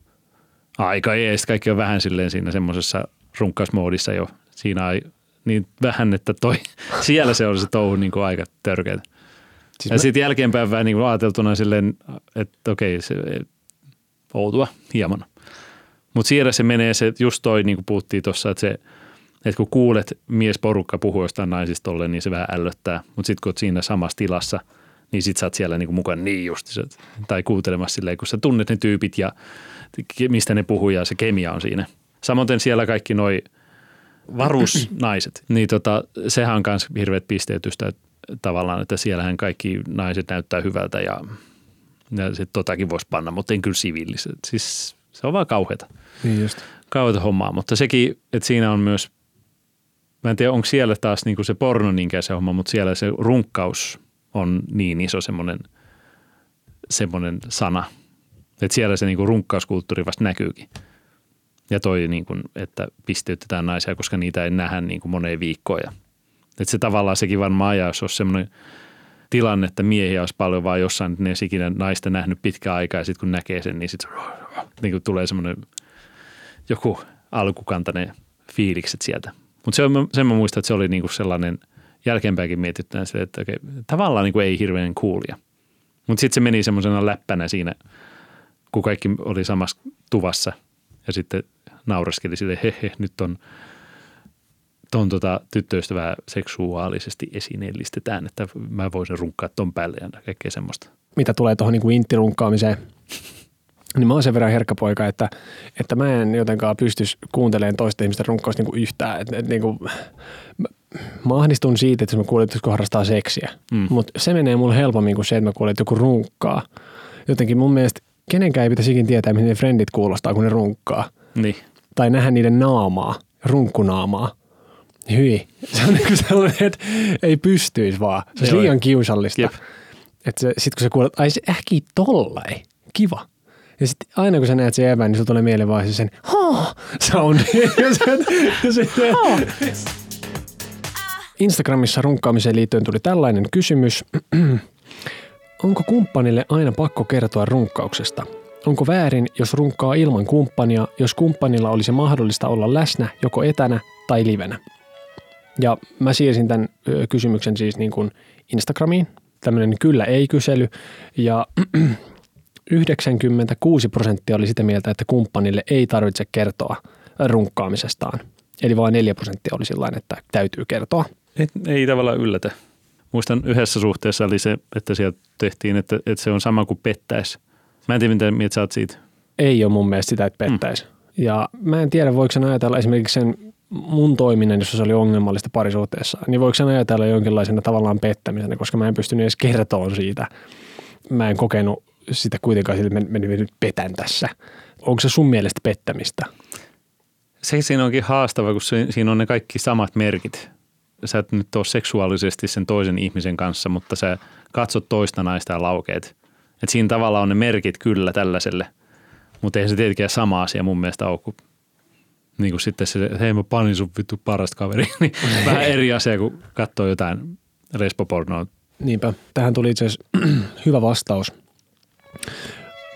Aika 0.78 1.14
ei, 1.14 1.38
sitten 1.38 1.54
kaikki 1.54 1.72
on 1.72 1.78
vähän 1.78 2.02
silleen 2.02 2.32
siinä 2.32 2.52
semmoisessa 2.52 3.08
runkkausmoodissa 3.40 4.14
jo. 4.14 4.28
Siinä 4.52 4.92
ei 4.92 5.02
niin 5.46 5.68
vähän, 5.82 6.14
että 6.14 6.34
toi, 6.42 6.56
siellä 7.02 7.34
se 7.34 7.48
on 7.48 7.60
se 7.60 7.68
touhu 7.72 7.96
niin 7.96 8.12
kuin 8.12 8.24
aika 8.24 8.44
törkeä. 8.64 8.94
Siis 8.94 9.90
ja 9.90 9.94
mä... 9.94 9.98
sitten 9.98 10.22
jälkeenpäin 10.22 10.72
vähän 10.72 10.86
niin 10.86 11.02
ajateltuna 11.02 11.56
silleen, 11.56 11.98
että 12.36 12.72
okei, 12.72 13.02
se 13.02 13.16
outoa 14.34 14.68
hieman. 14.94 15.26
Mutta 16.16 16.30
siellä 16.30 16.52
se 16.52 16.64
menee 16.64 16.94
se, 16.94 17.14
just 17.20 17.42
toi 17.42 17.64
niin 17.64 17.78
kuin 17.78 17.86
puhuttiin 17.86 18.24
tuossa, 18.24 18.50
että 18.50 18.62
se, 18.62 18.70
että 19.46 19.58
kun 19.58 19.68
kuulet 19.72 20.18
miesporukka 20.28 20.98
puhua 20.98 21.24
jostain 21.24 21.50
naisista 21.50 21.92
niin 22.08 22.22
se 22.22 22.32
vähän 22.32 22.48
ällöttää. 22.52 23.04
Mutta 23.16 23.28
sitten 23.28 23.42
kun 23.44 23.50
oot 23.50 23.58
siinä 23.58 23.82
samassa 23.82 24.18
tilassa– 24.18 24.60
niin 25.12 25.24
sit 25.24 25.38
sä 25.38 25.46
oot 25.46 25.54
siellä 25.54 25.78
niinku 25.78 25.94
mukaan 25.94 26.26
niin 26.26 26.46
just, 26.46 26.68
tai 27.28 27.44
kuuntelemassa 27.44 27.96
silleen, 27.96 28.18
kun 28.18 28.28
sä 28.28 28.38
tunnet 28.38 28.70
ne 28.70 28.78
tyypit 28.78 29.18
ja 29.18 29.32
mistä 30.30 30.54
ne 30.54 30.64
puhuu 30.64 30.90
ja 30.90 31.06
se 31.06 31.16
kemia 31.16 31.54
on 31.54 31.62
siinä. 31.62 31.86
Samoin 32.24 32.60
siellä 32.60 32.86
kaikki 32.86 33.14
noi 33.14 33.42
varusnaiset, 34.38 35.44
niin 35.48 35.68
tota, 35.68 36.04
sehän 36.28 36.56
on 36.56 36.64
myös 36.68 36.88
hirveät 36.98 37.28
pisteytystä, 37.28 37.88
että 37.88 38.02
tavallaan, 38.42 38.82
että 38.82 38.98
siellähän 38.98 39.38
kaikki 39.38 39.82
naiset 39.88 40.30
näyttää 40.30 40.62
hyvältä 40.62 41.02
ja, 41.02 41.22
ja 42.12 42.28
sitten 42.28 42.54
totakin 42.54 42.90
voisi 42.90 43.08
panna, 43.10 43.32
mutta 43.32 43.54
en 43.54 43.62
kyllä 43.62 43.76
siviilissä. 43.76 44.30
Siis 44.48 44.96
se 45.12 45.28
on 45.28 45.34
vaan 45.34 45.48
kauheata. 45.48 45.88
Niin 46.24 46.42
just. 46.42 46.58
Kauheata 46.90 47.20
hommaa, 47.20 47.52
mutta 47.52 47.76
sekin, 47.76 48.20
että 48.34 48.48
siinä 48.48 48.72
on 48.72 48.80
myös, 48.80 49.12
mä 50.24 50.30
en 50.30 50.36
tiedä 50.36 50.52
onko 50.52 50.66
siellä 50.66 50.96
taas 51.02 51.26
niin 51.26 51.36
kuin 51.36 51.46
se 51.46 51.54
porno 51.54 51.94
se 52.22 52.34
homma, 52.34 52.54
mutta 52.54 52.72
siellä 52.72 52.96
se 52.96 53.12
runkkaus 53.18 54.00
on 54.34 54.64
niin 54.72 55.02
iso 55.02 55.22
semmoinen, 55.22 55.60
semmoinen 56.90 57.40
sana, 57.50 57.84
että 58.62 58.76
siellä 58.76 58.98
se 58.98 59.06
niin 59.06 59.18
kuin 59.18 59.28
runkkauskulttuuri 59.28 60.06
vasta 60.06 60.24
näkyykin. 60.24 60.70
Ja 61.70 61.80
toi, 61.80 62.08
niin 62.08 62.26
kuin, 62.26 62.42
että 62.56 62.88
pisteytetään 63.06 63.66
naisia, 63.66 63.96
koska 63.96 64.18
niitä 64.18 64.44
ei 64.44 64.50
nähdä 64.50 64.82
kuin 65.02 65.12
moneen 65.12 65.40
viikkoon. 65.40 65.80
Että 66.60 66.72
se 66.72 66.78
tavallaan 66.78 67.18
sekin 67.18 67.40
varmaan 67.40 67.70
ajaa, 67.72 67.90
jos 67.90 68.04
olisi 68.04 68.16
semmoinen 68.16 68.50
tilanne, 69.30 69.68
että 69.68 69.84
miehiä 69.84 70.22
olisi 70.22 70.36
paljon 70.38 70.64
vaan 70.64 70.82
jossain, 70.82 71.12
että 71.12 71.24
ne 71.24 71.30
ei 71.30 71.36
ikinä 71.42 71.70
naista 71.70 72.10
nähnyt 72.10 72.40
pitkään 72.42 72.76
aikaa 72.76 73.02
ja 73.02 73.06
sitten 73.06 73.20
kun 73.20 73.32
näkee 73.32 73.62
sen, 73.62 73.80
niin 73.80 73.90
sitten 73.90 74.10
niin 74.82 75.04
tulee 75.04 75.28
semmoinen 75.28 75.56
joku 76.70 77.00
alkukantainen 77.32 78.12
fiilikset 78.54 79.02
sieltä. 79.02 79.32
Mutta 79.66 79.76
se 79.76 79.84
sen 80.14 80.28
mä 80.28 80.34
muistan, 80.34 80.60
että 80.62 80.68
se 80.68 80.74
oli 80.74 80.88
niin 80.88 81.02
kuin 81.02 81.14
sellainen 81.14 81.60
jälkeenpäinkin 82.06 82.60
mietittynä, 82.60 83.04
että 83.22 83.42
okei, 83.42 83.56
tavallaan 83.88 84.24
niin 84.24 84.34
kuin 84.34 84.46
ei 84.46 84.60
hirveän 84.60 84.96
kuulia. 84.96 85.38
Mutta 86.08 86.22
sitten 86.22 86.34
se 86.34 86.40
meni 86.40 86.64
semmoisena 86.64 87.06
läppänä 87.06 87.48
siinä, 87.48 87.74
kun 88.72 88.84
kaikki 88.84 89.10
oli 89.20 89.44
samassa 89.44 89.78
tuvassa 90.10 90.54
ja 91.08 91.14
sitten 91.14 91.44
naureskeli 91.86 92.36
sille, 92.36 92.60
he, 92.64 92.76
he 92.82 92.92
nyt 92.98 93.22
on, 93.22 93.38
ton 94.92 95.10
tota, 95.10 95.42
tyttöystävää 95.54 96.16
seksuaalisesti 96.28 97.28
esineellistetään, 97.34 98.26
että 98.26 98.48
mä 98.70 98.92
voisin 98.92 99.20
runkkaa 99.20 99.50
ton 99.56 99.74
päälle 99.74 99.98
ja 100.02 100.22
kaikkea 100.26 100.52
semmoista. 100.52 100.90
Mitä 101.16 101.34
tulee 101.34 101.56
tuohon 101.56 101.74
niin 101.74 101.92
inttirunkkaamiseen, 101.92 102.78
niin 103.96 104.08
mä 104.08 104.14
oon 104.14 104.24
sen 104.24 104.34
verran 104.34 104.52
herkkä 104.52 104.75
poika, 104.80 105.06
että, 105.06 105.30
että 105.80 105.96
mä 105.96 106.22
en 106.22 106.36
jotenkaan 106.36 106.78
pystyisi 106.78 107.18
kuuntelemaan 107.32 107.75
toista 107.75 108.04
ihmisten 108.04 108.25
runkkausta 108.25 108.64
niin 108.64 108.72
kuin 108.72 108.82
yhtään. 108.82 109.22
Et, 109.22 109.34
et, 109.34 109.48
niin 109.48 109.62
kuin, 109.62 109.80
mä, 110.58 110.68
mä 111.25 111.36
ahdistun 111.40 111.78
siitä, 111.78 112.04
että 112.04 112.16
jos 112.16 112.25
mä 112.25 112.30
kuulen, 112.30 112.44
että 112.44 112.58
joku 112.58 112.70
harrastaa 112.70 113.06
seksiä. 113.06 113.50
Mm. 113.72 113.88
Mutta 113.90 114.20
se 114.20 114.34
menee 114.34 114.56
mulle 114.56 114.78
helpommin 114.78 115.16
kuin 115.16 115.25
se, 115.25 115.38
että 115.38 115.50
mä 115.50 115.54
kuulen, 115.54 115.72
että 115.72 115.82
joku 115.82 115.96
runkkaa. 115.96 116.62
Jotenkin 117.28 117.58
mun 117.58 117.74
mielestä 117.74 118.02
kenenkään 118.32 118.64
ei 118.64 118.70
pitäisi 118.70 118.92
ikin 118.92 119.08
tietää, 119.08 119.34
miten 119.34 119.50
ne 119.50 119.56
frendit 119.56 119.92
kuulostaa, 119.92 120.34
kun 120.34 120.44
ne 120.44 120.50
runkkaa. 120.50 121.10
Niin. 121.36 121.56
Tai 121.96 122.10
nähdä 122.10 122.32
niiden 122.32 122.60
naamaa, 122.60 123.20
runkkunaamaa. 123.44 124.32
Hyi. 125.12 125.48
Se 125.66 125.82
on 125.88 125.94
niin 125.94 126.18
sellainen, 126.18 126.64
että 126.64 126.86
ei 127.24 127.38
pystyisi 127.38 128.00
vaan. 128.00 128.24
Se 128.36 128.56
on 128.56 128.62
liian 128.62 128.80
kiusallista. 128.80 129.50
Sitten 130.38 130.72
kun 130.78 130.84
sä 130.84 130.90
kuulet, 130.90 131.20
ai 131.20 131.30
se 131.30 131.42
ähkii 131.50 131.82
tollai. 131.96 132.62
Kiva. 132.94 133.25
Ja 133.79 133.88
sitten 133.88 134.10
aina 134.17 134.38
kun 134.38 134.48
sä 134.48 134.55
näet 134.55 134.74
sen 134.74 134.89
evän, 134.89 135.12
niin 135.12 135.17
sulla 135.17 135.27
tulee 135.27 135.41
mieleen 135.41 135.70
vaan 135.70 135.94
sen 135.94 136.12
ha 136.24 136.75
soundi. 137.01 137.44
Instagramissa 141.39 142.01
runkkaamiseen 142.01 142.55
liittyen 142.55 142.84
tuli 142.84 143.00
tällainen 143.00 143.46
kysymys. 143.51 144.05
Onko 145.63 145.84
kumppanille 145.84 146.46
aina 146.50 146.72
pakko 146.72 147.03
kertoa 147.03 147.46
runkkauksesta? 147.46 148.25
Onko 148.65 148.88
väärin, 148.88 149.27
jos 149.39 149.53
runkkaa 149.53 149.94
ilman 149.94 150.25
kumppania, 150.25 150.88
jos 151.00 151.13
kumppanilla 151.13 151.70
olisi 151.70 151.91
mahdollista 151.91 152.48
olla 152.48 152.74
läsnä 152.74 153.08
joko 153.22 153.44
etänä 153.44 153.79
tai 154.08 154.25
livenä? 154.25 154.60
Ja 155.60 155.77
mä 156.00 156.13
siirsin 156.13 156.48
tämän 156.48 156.70
kysymyksen 157.10 157.58
siis 157.58 157.77
niin 157.77 157.91
kuin 157.91 158.12
Instagramiin, 158.53 159.08
tämmöinen 159.39 159.75
kyllä-ei-kysely, 159.79 160.70
ja 161.17 161.48
96 162.72 163.90
prosenttia 163.90 164.36
oli 164.36 164.48
sitä 164.48 164.64
mieltä, 164.64 164.92
että 164.92 165.04
kumppanille 165.08 165.64
ei 165.70 165.88
tarvitse 165.88 166.24
kertoa 166.32 166.76
runkkaamisestaan. 167.20 168.20
Eli 168.62 168.78
vain 168.78 168.94
4 168.94 169.16
prosenttia 169.16 169.56
oli 169.56 169.66
sillä 169.66 169.90
että 169.96 170.18
täytyy 170.32 170.66
kertoa. 170.68 171.06
Ei, 171.40 171.48
ei 171.68 171.88
tavallaan 171.88 172.18
yllätä. 172.18 172.52
Muistan 173.12 173.42
yhdessä 173.46 173.80
suhteessa 173.80 174.26
oli 174.26 174.40
se, 174.40 174.58
että 174.76 174.96
sieltä 174.96 175.18
tehtiin, 175.38 175.76
että, 175.76 175.96
että 176.06 176.24
se 176.24 176.32
on 176.32 176.42
sama 176.42 176.66
kuin 176.66 176.80
pettäisi. 176.84 177.38
Mä 177.88 177.96
en 177.96 178.00
tiedä, 178.00 178.14
mitä 178.14 178.32
mieltä 178.32 178.54
sä 178.54 178.62
oot 178.62 178.72
siitä. 178.72 178.98
Ei 179.40 179.64
ole 179.64 179.74
mun 179.74 179.90
mielestä 179.90 180.10
sitä, 180.10 180.26
että 180.26 180.46
pettäisi. 180.46 180.84
Mm. 180.84 180.90
Ja 181.24 181.50
mä 181.62 181.82
en 181.82 181.90
tiedä, 181.90 182.16
voiko 182.16 182.32
sen 182.32 182.44
ajatella 182.44 182.78
esimerkiksi 182.78 183.14
sen 183.14 183.36
mun 183.70 184.18
toiminnan, 184.18 184.60
jos 184.60 184.72
se 184.72 184.84
oli 184.84 184.94
ongelmallista 184.94 185.50
parisuhteessa, 185.54 186.18
niin 186.28 186.42
voiko 186.42 186.54
sen 186.54 186.68
ajatella 186.68 187.06
jonkinlaisena 187.06 187.62
tavallaan 187.62 188.00
pettämisenä, 188.00 188.56
koska 188.56 188.78
mä 188.78 188.88
en 188.88 188.94
pystynyt 188.94 189.24
edes 189.24 189.36
kertoa 189.36 189.90
siitä. 189.90 190.28
Mä 191.10 191.30
en 191.30 191.38
kokenut 191.38 191.84
sitä 192.12 192.38
kuitenkaan 192.42 192.80
että 192.80 192.94
mä, 192.94 193.00
mä 193.00 193.20
nyt 193.20 193.54
petän 193.60 193.94
tässä. 193.94 194.30
Onko 194.82 195.00
se 195.00 195.10
sun 195.10 195.30
mielestä 195.30 195.60
pettämistä? 195.64 196.26
Se 197.42 197.62
siinä 197.62 197.86
onkin 197.86 198.04
haastava, 198.04 198.52
kun 198.52 198.62
se, 198.62 198.88
siinä 198.90 199.12
on 199.12 199.18
ne 199.18 199.26
kaikki 199.26 199.60
samat 199.60 199.96
merkit. 199.96 200.50
Sä 201.06 201.20
et 201.20 201.32
nyt 201.32 201.56
ole 201.56 201.66
seksuaalisesti 201.66 202.48
sen 202.48 202.66
toisen 202.66 203.00
ihmisen 203.00 203.38
kanssa, 203.38 203.70
mutta 203.70 203.96
sä 203.96 204.18
katsot 204.54 204.90
toista 204.90 205.24
naista 205.24 205.54
ja 205.54 205.62
laukeet. 205.62 206.16
Et 206.64 206.70
siinä 206.70 206.88
tavalla 206.88 207.22
on 207.22 207.30
ne 207.30 207.36
merkit 207.36 207.78
kyllä 207.78 208.14
tällaiselle, 208.14 208.68
mutta 209.42 209.60
eihän 209.60 209.70
se 209.70 209.76
tietenkään 209.76 210.10
sama 210.10 210.44
asia 210.44 210.64
mun 210.64 210.80
mielestä 210.80 211.08
ole 211.08 211.18
kuin, 211.18 211.36
niin 212.38 212.52
kuin 212.52 212.62
sitten 212.62 212.88
se, 212.88 213.06
että 213.06 213.18
hei 213.18 213.34
mä 213.34 213.44
panin 213.44 213.76
sun 213.76 213.92
vittu 213.98 214.22
parasta 214.26 214.58
kaveri. 214.58 214.86
niin 215.00 215.12
vähän 215.46 215.64
eri 215.64 215.94
asia 215.94 216.18
kuin 216.18 216.44
katsoo 216.54 216.88
jotain 216.88 217.38
lesbopornoa. 217.80 218.46
Niinpä. 218.80 219.14
Tähän 219.34 219.54
tuli 219.54 219.70
itse 219.70 219.86
asiassa 219.86 220.04
hyvä 220.66 220.82
vastaus– 220.82 221.34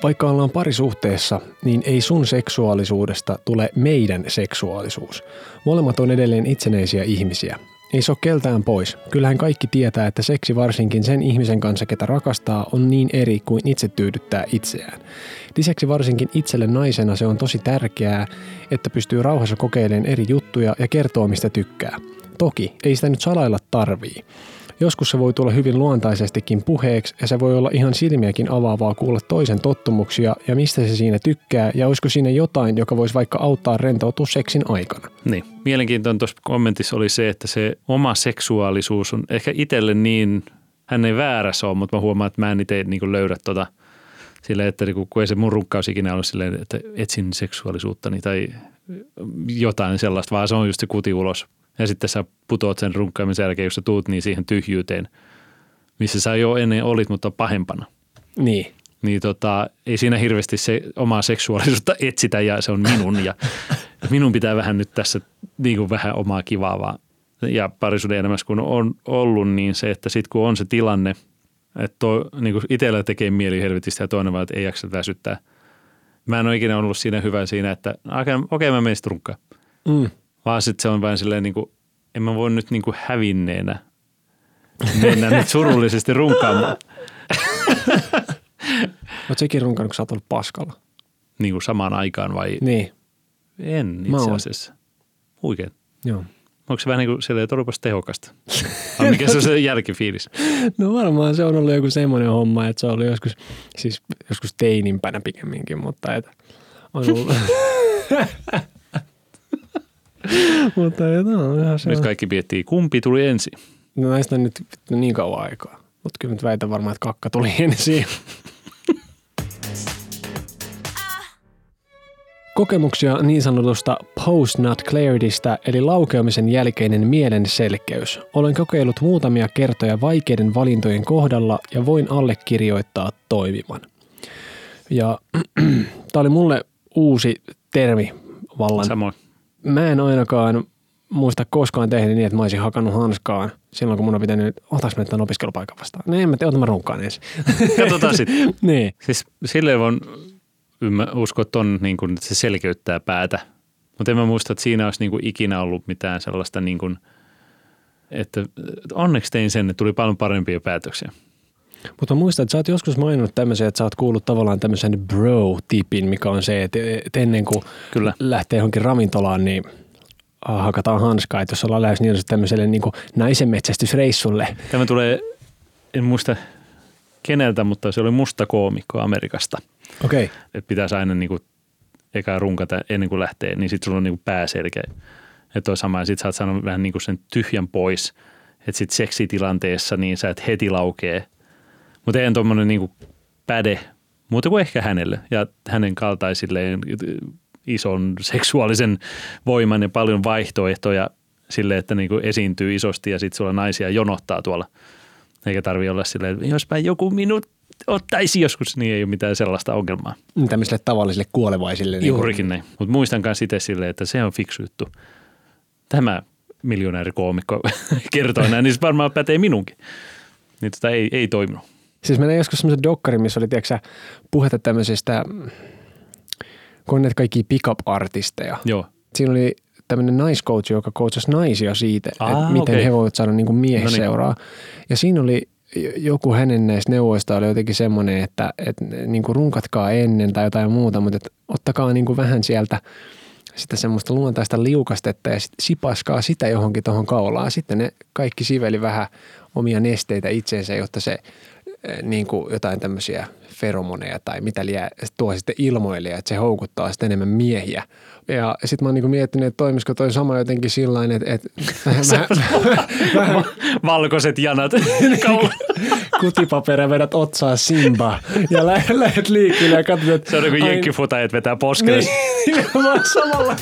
vaikka 0.03 0.29
ollaan 0.29 0.49
parisuhteessa, 0.49 1.41
niin 1.63 1.83
ei 1.85 2.01
sun 2.01 2.27
seksuaalisuudesta 2.27 3.39
tule 3.45 3.69
meidän 3.75 4.23
seksuaalisuus. 4.27 5.23
Molemmat 5.65 5.99
on 5.99 6.11
edelleen 6.11 6.45
itsenäisiä 6.45 7.03
ihmisiä. 7.03 7.59
Ei 7.93 8.01
se 8.01 8.11
ole 8.11 8.17
keltään 8.21 8.63
pois. 8.63 8.97
Kyllähän 9.11 9.37
kaikki 9.37 9.67
tietää, 9.67 10.07
että 10.07 10.21
seksi 10.21 10.55
varsinkin 10.55 11.03
sen 11.03 11.21
ihmisen 11.21 11.59
kanssa, 11.59 11.85
ketä 11.85 12.05
rakastaa, 12.05 12.69
on 12.71 12.89
niin 12.89 13.09
eri 13.13 13.39
kuin 13.45 13.67
itse 13.67 13.87
tyydyttää 13.87 14.45
itseään. 14.53 15.01
Lisäksi 15.57 15.87
varsinkin 15.87 16.29
itselle 16.33 16.67
naisena 16.67 17.15
se 17.15 17.27
on 17.27 17.37
tosi 17.37 17.59
tärkeää, 17.59 18.27
että 18.71 18.89
pystyy 18.89 19.23
rauhassa 19.23 19.55
kokeilemaan 19.55 20.05
eri 20.05 20.25
juttuja 20.27 20.75
ja 20.79 20.87
kertoo 20.87 21.27
mistä 21.27 21.49
tykkää. 21.49 21.97
Toki, 22.37 22.73
ei 22.83 22.95
sitä 22.95 23.09
nyt 23.09 23.21
salailla 23.21 23.57
tarvii. 23.71 24.25
Joskus 24.81 25.09
se 25.09 25.19
voi 25.19 25.33
tulla 25.33 25.51
hyvin 25.51 25.79
luontaisestikin 25.79 26.63
puheeksi 26.63 27.15
ja 27.21 27.27
se 27.27 27.39
voi 27.39 27.57
olla 27.57 27.69
ihan 27.73 27.93
silmiäkin 27.93 28.51
avaavaa 28.51 28.95
kuulla 28.95 29.19
toisen 29.27 29.61
tottumuksia 29.61 30.35
ja 30.47 30.55
mistä 30.55 30.87
se 30.87 30.95
siinä 30.95 31.19
tykkää 31.23 31.71
ja 31.75 31.87
olisiko 31.87 32.09
siinä 32.09 32.29
jotain, 32.29 32.77
joka 32.77 32.97
voisi 32.97 33.13
vaikka 33.13 33.37
auttaa 33.41 33.77
rentoutua 33.77 34.25
seksin 34.25 34.61
aikana. 34.69 35.09
Niin. 35.25 35.43
Mielenkiintoinen 35.65 36.17
tuossa 36.17 36.37
kommentissa 36.43 36.95
oli 36.95 37.09
se, 37.09 37.29
että 37.29 37.47
se 37.47 37.77
oma 37.87 38.15
seksuaalisuus 38.15 39.13
on 39.13 39.23
ehkä 39.29 39.51
itselle 39.55 39.93
niin, 39.93 40.43
hän 40.85 41.05
ei 41.05 41.15
väärässä 41.15 41.67
ole, 41.67 41.77
mutta 41.77 41.97
mä 41.97 42.01
huomaan, 42.01 42.27
että 42.27 42.41
mä 42.41 42.51
en 42.51 42.59
itse 42.59 42.83
niin 42.83 43.11
löydä 43.11 43.35
tota 43.43 43.67
sille, 44.41 44.67
että 44.67 44.85
niin 44.85 45.07
kun 45.09 45.23
ei 45.23 45.27
se 45.27 45.35
mun 45.35 45.51
runkkaus 45.51 45.87
ikinä 45.87 46.13
ollut 46.13 46.25
silleen, 46.25 46.61
että 46.61 46.79
etsin 46.95 47.33
seksuaalisuuttani 47.33 48.21
tai 48.21 48.47
jotain 49.47 49.99
sellaista, 49.99 50.35
vaan 50.35 50.47
se 50.47 50.55
on 50.55 50.67
just 50.67 50.79
se 50.79 50.87
kuti 50.87 51.13
ulos 51.13 51.47
ja 51.79 51.87
sitten 51.87 52.09
sä 52.09 52.23
putoat 52.47 52.77
sen 52.77 52.95
runkkaamisen 52.95 53.43
jälkeen, 53.43 53.63
jos 53.63 53.75
sä 53.75 53.81
tuut 53.81 54.07
niin 54.07 54.21
siihen 54.21 54.45
tyhjyyteen, 54.45 55.07
missä 55.99 56.21
sä 56.21 56.35
jo 56.35 56.55
ennen 56.55 56.83
olit, 56.83 57.09
mutta 57.09 57.31
pahempana. 57.31 57.85
Niin. 58.39 58.73
Niin 59.01 59.21
tota, 59.21 59.69
ei 59.85 59.97
siinä 59.97 60.17
hirveästi 60.17 60.57
se 60.57 60.81
omaa 60.95 61.21
seksuaalisuutta 61.21 61.95
etsitä 61.99 62.41
ja 62.41 62.61
se 62.61 62.71
on 62.71 62.79
minun 62.79 63.25
ja 63.25 63.35
minun 64.09 64.31
pitää 64.31 64.55
vähän 64.55 64.77
nyt 64.77 64.91
tässä 64.91 65.21
niin 65.57 65.77
kuin 65.77 65.89
vähän 65.89 66.15
omaa 66.15 66.43
kivaa 66.43 66.79
vaan. 66.79 66.99
Ja 67.41 67.69
parisuuden 67.79 68.17
elämässä 68.17 68.45
kun 68.45 68.59
on 68.59 68.95
ollut, 69.05 69.49
niin 69.49 69.75
se, 69.75 69.91
että 69.91 70.09
sitten 70.09 70.29
kun 70.29 70.47
on 70.47 70.57
se 70.57 70.65
tilanne, 70.65 71.15
että 71.79 71.95
to, 71.99 72.29
niin 72.41 72.53
kuin 72.53 72.63
itsellä 72.69 73.03
tekee 73.03 73.31
mieli 73.31 73.61
helvetistä 73.61 74.03
ja 74.03 74.07
toinen 74.07 74.33
vaan, 74.33 74.43
että 74.43 74.57
ei 74.57 74.63
jaksa 74.63 74.91
väsyttää. 74.91 75.37
Mä 76.25 76.39
en 76.39 76.47
ole 76.47 76.55
ikinä 76.55 76.77
ollut 76.77 76.97
siinä 76.97 77.21
hyvä 77.21 77.45
siinä, 77.45 77.71
että 77.71 77.95
okei, 78.21 78.35
okay, 78.51 78.71
mä 78.71 78.81
menen 78.81 78.95
sitten 78.95 79.35
Mm. 79.87 80.09
Vaan 80.45 80.61
sitten 80.61 80.81
se 80.81 80.89
on 80.89 81.01
vain 81.01 81.17
silleen 81.17 81.43
niin 81.43 81.53
kuin, 81.53 81.71
en 82.15 82.21
mä 82.21 82.35
voi 82.35 82.49
nyt 82.49 82.71
niin 82.71 82.81
kuin 82.81 82.95
hävinneenä 82.99 83.79
mennä 85.01 85.29
nyt 85.29 85.47
surullisesti 85.47 86.13
runkaamaan. 86.13 86.77
Oletko 89.29 89.37
sekin 89.37 89.61
runkannut, 89.61 89.89
kun 89.89 89.95
sä 89.95 90.01
oot 90.01 90.11
ollut 90.11 90.29
paskalla? 90.29 90.73
Niin 91.39 91.53
kuin 91.53 91.61
samaan 91.61 91.93
aikaan 91.93 92.33
vai? 92.33 92.57
Niin. 92.61 92.91
En 93.59 94.05
itse 94.05 94.31
asiassa. 94.31 94.73
Huikeet. 95.41 95.73
Joo. 96.05 96.23
Onko 96.69 96.79
se 96.79 96.85
vähän 96.85 96.99
niin 96.99 97.09
kuin 97.09 97.21
silleen, 97.21 97.43
että 97.43 97.55
olipas 97.55 97.79
tehokasta? 97.79 98.31
Vai 98.99 99.09
mikä 99.09 99.27
se 99.27 99.37
on 99.37 99.43
se 99.43 99.59
jälkifiilis? 99.59 100.29
No 100.77 100.93
varmaan 100.93 101.35
se 101.35 101.43
on 101.43 101.55
ollut 101.55 101.73
joku 101.73 101.89
semmoinen 101.89 102.29
homma, 102.29 102.67
että 102.67 102.81
se 102.81 102.87
oli 102.87 103.05
joskus, 103.05 103.35
siis 103.77 104.01
joskus 104.29 104.53
teinimpänä 104.53 105.21
pikemminkin, 105.21 105.79
mutta 105.79 106.15
että 106.15 106.31
on 106.93 107.05
ollut... 107.09 107.27
Mutta 110.75 111.03
no, 111.03 111.55
ihan 111.55 111.79
se 111.79 111.89
Nyt 111.89 111.99
kaikki 111.99 112.25
miettii, 112.25 112.63
kumpi 112.63 113.01
tuli 113.01 113.27
ensin. 113.27 113.53
No 113.95 114.09
näistä 114.09 114.35
on 114.35 114.43
nyt 114.43 114.61
niin 114.89 115.13
kauan 115.13 115.43
aikaa. 115.43 115.79
Mutta 116.03 116.17
kyllä 116.19 116.33
nyt 116.33 116.43
väitän 116.43 116.69
varmaan, 116.69 116.91
että 116.95 117.05
kakka 117.05 117.29
tuli 117.29 117.53
ensin. 117.59 118.05
Kokemuksia 122.55 123.17
niin 123.17 123.41
sanotusta 123.41 123.97
post-nut 124.25 124.83
claritystä 124.83 125.57
eli 125.65 125.81
laukeamisen 125.81 126.49
jälkeinen 126.49 127.07
mielen 127.07 127.45
selkeys. 127.45 128.19
Olen 128.33 128.53
kokeillut 128.53 129.01
muutamia 129.01 129.47
kertoja 129.47 130.01
vaikeiden 130.01 130.53
valintojen 130.53 131.05
kohdalla 131.05 131.59
ja 131.73 131.85
voin 131.85 132.11
allekirjoittaa 132.11 133.11
toimivan. 133.29 133.81
Ja 134.89 135.19
tämä 136.11 136.21
oli 136.21 136.29
mulle 136.29 136.65
uusi 136.95 137.35
termi 137.71 138.13
vallan. 138.59 138.85
Samoin. 138.85 139.13
Mä 139.63 139.87
en 139.87 139.99
ainakaan 139.99 140.63
muista 141.09 141.45
koskaan 141.49 141.89
tehnyt 141.89 142.15
niin, 142.15 142.25
että 142.25 142.35
mä 142.35 142.41
olisin 142.41 142.59
hakannut 142.59 142.93
hanskaan 142.93 143.51
silloin, 143.73 143.97
kun 143.97 144.05
mun 144.05 144.15
on 144.15 144.21
pitänyt, 144.21 144.55
otaks 144.71 144.97
mä 144.97 145.05
tämän 145.05 145.21
opiskelupaikan 145.21 145.77
vastaan? 145.79 146.03
No 146.07 146.19
en 146.19 146.29
mä 146.29 146.37
tiedä, 146.37 146.57
mä 146.57 146.65
runkkaan 146.65 147.03
ensin. 147.03 147.23
Katsotaan 147.77 148.17
sitten. 148.17 148.53
niin. 148.61 148.93
Siis 149.01 149.25
silleen 149.45 149.79
voin 149.79 149.99
ymmä, 150.81 151.07
uskoa, 151.15 151.41
että, 151.41 151.59
on, 151.59 151.79
niin 151.81 151.97
kuin, 151.97 152.11
että 152.13 152.25
se 152.25 152.35
selkeyttää 152.35 152.99
päätä. 152.99 153.39
Mutta 153.97 154.11
en 154.11 154.17
mä 154.17 154.25
muista, 154.25 154.53
että 154.53 154.63
siinä 154.63 154.85
olisi 154.85 154.99
niin 154.99 155.11
kuin 155.11 155.27
ikinä 155.27 155.61
ollut 155.61 155.87
mitään 155.87 156.21
sellaista, 156.21 156.61
niin 156.61 156.77
kuin, 156.77 156.97
että 158.11 158.45
onneksi 158.93 159.31
tein 159.31 159.51
sen, 159.51 159.69
että 159.69 159.77
tuli 159.77 159.93
paljon 159.93 160.17
parempia 160.17 160.59
päätöksiä. 160.59 161.11
Mutta 161.99 162.15
muistan, 162.15 162.43
että 162.43 162.51
sä 162.51 162.57
oot 162.57 162.67
joskus 162.67 162.97
maininnut 162.97 163.35
tämmöisen, 163.35 163.67
että 163.67 163.77
sä 163.77 163.83
oot 163.83 163.95
kuullut 163.95 164.25
tavallaan 164.25 164.59
tämmöisen 164.59 164.99
bro-tipin, 165.07 166.05
mikä 166.05 166.29
on 166.29 166.43
se, 166.43 166.63
että, 166.63 166.79
ennen 167.15 167.45
kuin 167.45 167.63
Kyllä. 167.91 168.13
lähtee 168.19 168.57
johonkin 168.57 168.81
ravintolaan, 168.81 169.45
niin 169.45 169.63
hakataan 170.45 171.01
hanskaa, 171.01 171.41
että 171.41 171.51
jos 171.51 171.63
ollaan 171.63 171.81
lähes 171.81 172.01
niin 172.01 172.15
tämmöiselle 172.27 172.67
niin 172.67 172.81
kuin 172.81 172.93
naisenmetsästysreissulle. 173.15 174.57
Tämä 174.71 174.85
tulee, 174.85 175.19
en 175.93 176.03
muista 176.03 176.35
keneltä, 177.23 177.63
mutta 177.63 177.91
se 177.91 178.01
oli 178.01 178.11
musta 178.11 178.45
koomikko 178.45 178.99
Amerikasta. 178.99 179.57
Okei. 180.05 180.25
Okay. 180.25 180.37
Että 180.53 180.67
pitäisi 180.67 180.95
aina 180.95 181.15
niin 181.15 181.29
kuin 181.29 181.39
eka 182.13 182.39
runkata 182.39 182.81
ennen 182.89 183.09
kuin 183.09 183.19
lähtee, 183.19 183.55
niin 183.55 183.69
sitten 183.69 183.85
sulla 183.85 183.97
on 183.97 184.03
niin 184.03 184.11
kuin 184.11 184.21
pää 184.25 184.47
selkeä. 184.47 184.83
Että 185.55 185.71
on 185.71 185.77
sama, 185.77 185.99
ja 185.99 186.05
sitten 186.05 186.21
sä 186.21 186.27
oot 186.27 186.35
saanut 186.35 186.65
vähän 186.65 186.83
niin 186.83 186.91
kuin 186.91 187.01
sen 187.01 187.19
tyhjän 187.33 187.67
pois, 187.67 188.13
että 188.59 188.71
sitten 188.71 188.95
seksitilanteessa 188.95 189.97
niin 189.97 190.17
sä 190.17 190.29
et 190.29 190.47
heti 190.47 190.69
laukee. 190.69 191.25
Mutta 192.09 192.21
ei 192.21 192.31
tuommoinen 192.33 192.67
niin 192.67 192.79
kuin 192.79 192.91
päde, 193.47 193.79
muuta 194.29 194.49
kuin 194.49 194.61
ehkä 194.61 194.81
hänelle 194.81 195.19
ja 195.31 195.47
hänen 195.69 195.95
kaltaisilleen 195.95 196.79
ison 197.67 198.13
seksuaalisen 198.21 198.99
voiman 199.45 199.81
ja 199.81 199.89
paljon 199.89 200.23
vaihtoehtoja 200.23 201.09
sille, 201.49 201.77
että 201.77 201.95
niin 201.95 202.09
kuin 202.09 202.25
esiintyy 202.25 202.75
isosti 202.75 203.09
ja 203.09 203.19
sitten 203.19 203.37
sulla 203.37 203.53
naisia 203.53 203.89
jonottaa 203.89 204.41
tuolla. 204.41 204.65
Eikä 205.45 205.61
tarvi 205.61 205.89
olla 205.89 206.03
silleen, 206.03 206.33
että 206.33 206.45
jospa 206.45 206.77
joku 206.77 207.09
minut 207.09 207.45
ottaisi 207.87 208.41
joskus, 208.41 208.77
niin 208.77 208.93
ei 208.95 209.03
ole 209.03 209.09
mitään 209.09 209.35
sellaista 209.35 209.73
ongelmaa. 209.73 210.15
Tämmöisille 210.49 210.79
tavallisille 210.85 211.25
kuolevaisille. 211.31 211.97
niin 211.97 212.11
kuin- 212.11 212.17
Juurikin 212.17 212.47
näin. 212.47 212.63
Mutta 212.79 212.91
muistan 212.91 213.21
myös 213.25 213.41
itse 213.41 213.59
silleen, 213.59 213.89
että 213.89 214.05
se 214.05 214.23
on 214.23 214.31
fiksu 214.31 214.61
juttu. 214.61 214.89
Tämä 215.89 216.21
miljonäärikoomikko 216.63 217.59
kertoo 218.13 218.47
näin, 218.47 218.63
niin 218.63 218.73
se 218.73 218.81
varmaan 218.81 219.11
pätee 219.11 219.37
minunkin. 219.37 219.77
Niin 220.61 220.71
tota 220.71 220.89
ei, 220.89 221.09
ei 221.11 221.27
toiminut. 221.27 221.78
Siis 222.03 222.19
mä 222.19 222.25
näin 222.25 222.37
joskus 222.37 222.59
semmoisen 222.59 222.83
dokkarin, 222.83 223.21
missä 223.21 223.39
oli 223.39 223.47
tiedätkö, 223.47 223.67
sä, 223.67 223.79
puhetta 224.31 224.59
tämmöisistä, 224.59 225.25
kun 226.89 227.01
näitä 227.01 227.15
kaikki 227.15 227.43
pick-up-artisteja. 227.43 228.57
Joo. 228.65 228.85
Siinä 229.15 229.31
oli 229.31 229.55
tämmöinen 229.87 230.17
naiscoach, 230.17 230.71
joka 230.71 230.91
coachasi 230.91 231.31
naisia 231.31 231.75
siitä, 231.75 232.09
Aa, 232.19 232.31
että 232.31 232.53
miten 232.53 232.75
okei. 232.75 232.85
he 232.85 232.93
voivat 232.93 233.15
saada 233.15 233.31
niin 233.31 233.55
miehen 233.55 233.83
No 233.83 233.89
niin. 233.89 234.01
seuraa. 234.01 234.35
Ja 234.89 234.97
siinä 234.97 235.21
oli 235.21 235.49
joku 235.97 236.33
hänen 236.33 236.67
näistä 236.67 236.91
neuvoista 236.91 237.35
oli 237.35 237.47
jotenkin 237.47 237.75
semmoinen, 237.75 238.23
että, 238.23 238.53
että 238.57 238.85
niin 238.85 239.23
kuin 239.23 239.35
runkatkaa 239.35 239.91
ennen 239.91 240.33
tai 240.33 240.43
jotain 240.43 240.71
muuta, 240.71 241.01
mutta 241.01 241.17
että 241.17 241.29
ottakaa 241.47 241.93
niin 241.93 242.05
kuin 242.05 242.17
vähän 242.17 242.43
sieltä 242.43 242.81
sitä 243.55 243.75
semmoista 243.75 244.13
luontaista 244.13 244.63
liukastetta 244.63 245.29
ja 245.29 245.39
sit 245.39 245.51
sipaskaa 245.59 246.21
sitä 246.21 246.47
johonkin 246.47 246.83
tuohon 246.83 247.05
kaulaan. 247.05 247.51
Sitten 247.51 247.77
ne 247.77 247.91
kaikki 248.13 248.43
siveli 248.43 248.81
vähän 248.81 249.07
omia 249.55 249.79
nesteitä 249.79 250.29
itseensä, 250.29 250.75
jotta 250.75 250.99
se 250.99 251.17
niin 252.03 252.27
kuin 252.27 252.53
jotain 252.53 252.79
tämmöisiä 252.79 253.27
feromoneja 253.49 254.19
tai 254.25 254.41
mitä 254.41 254.65
liian 254.65 254.89
tuo 255.17 255.35
sitten 255.35 255.55
ilmoille, 255.57 256.09
että 256.09 256.29
se 256.29 256.35
houkuttaa 256.35 256.91
sitten 256.91 257.05
enemmän 257.05 257.27
miehiä. 257.27 257.83
Ja 258.27 258.55
sitten 258.65 258.85
mä 258.85 258.87
oon 258.87 258.95
niin 258.95 259.09
miettinyt, 259.09 259.47
että 259.47 259.57
toimisiko 259.57 259.93
toi 259.93 260.11
sama 260.11 260.37
jotenkin 260.37 260.69
sillä 260.69 260.99
että, 261.03 261.33
että 261.33 261.49
vähän, 263.15 263.43
Valkoiset 263.85 264.39
janat 264.39 264.71
kaula. 265.25 265.53
kutipaperia 266.19 266.89
vedät 266.89 267.13
otsaa 267.13 267.55
Simba 267.55 268.19
ja 268.49 268.65
lä- 268.65 268.83
lähdet 268.89 269.29
liikkeelle 269.29 269.75
ja 269.75 269.83
katsot, 269.83 270.09
että 270.09 270.31
Se 270.31 270.37
on 270.37 270.43
niin 270.43 270.53
kuin 270.53 270.65
jenkkifutajat 270.71 271.33
vetää 271.33 271.55
poskelle. 271.55 272.03
Niin, 272.45 272.65
samalla. 273.13 273.55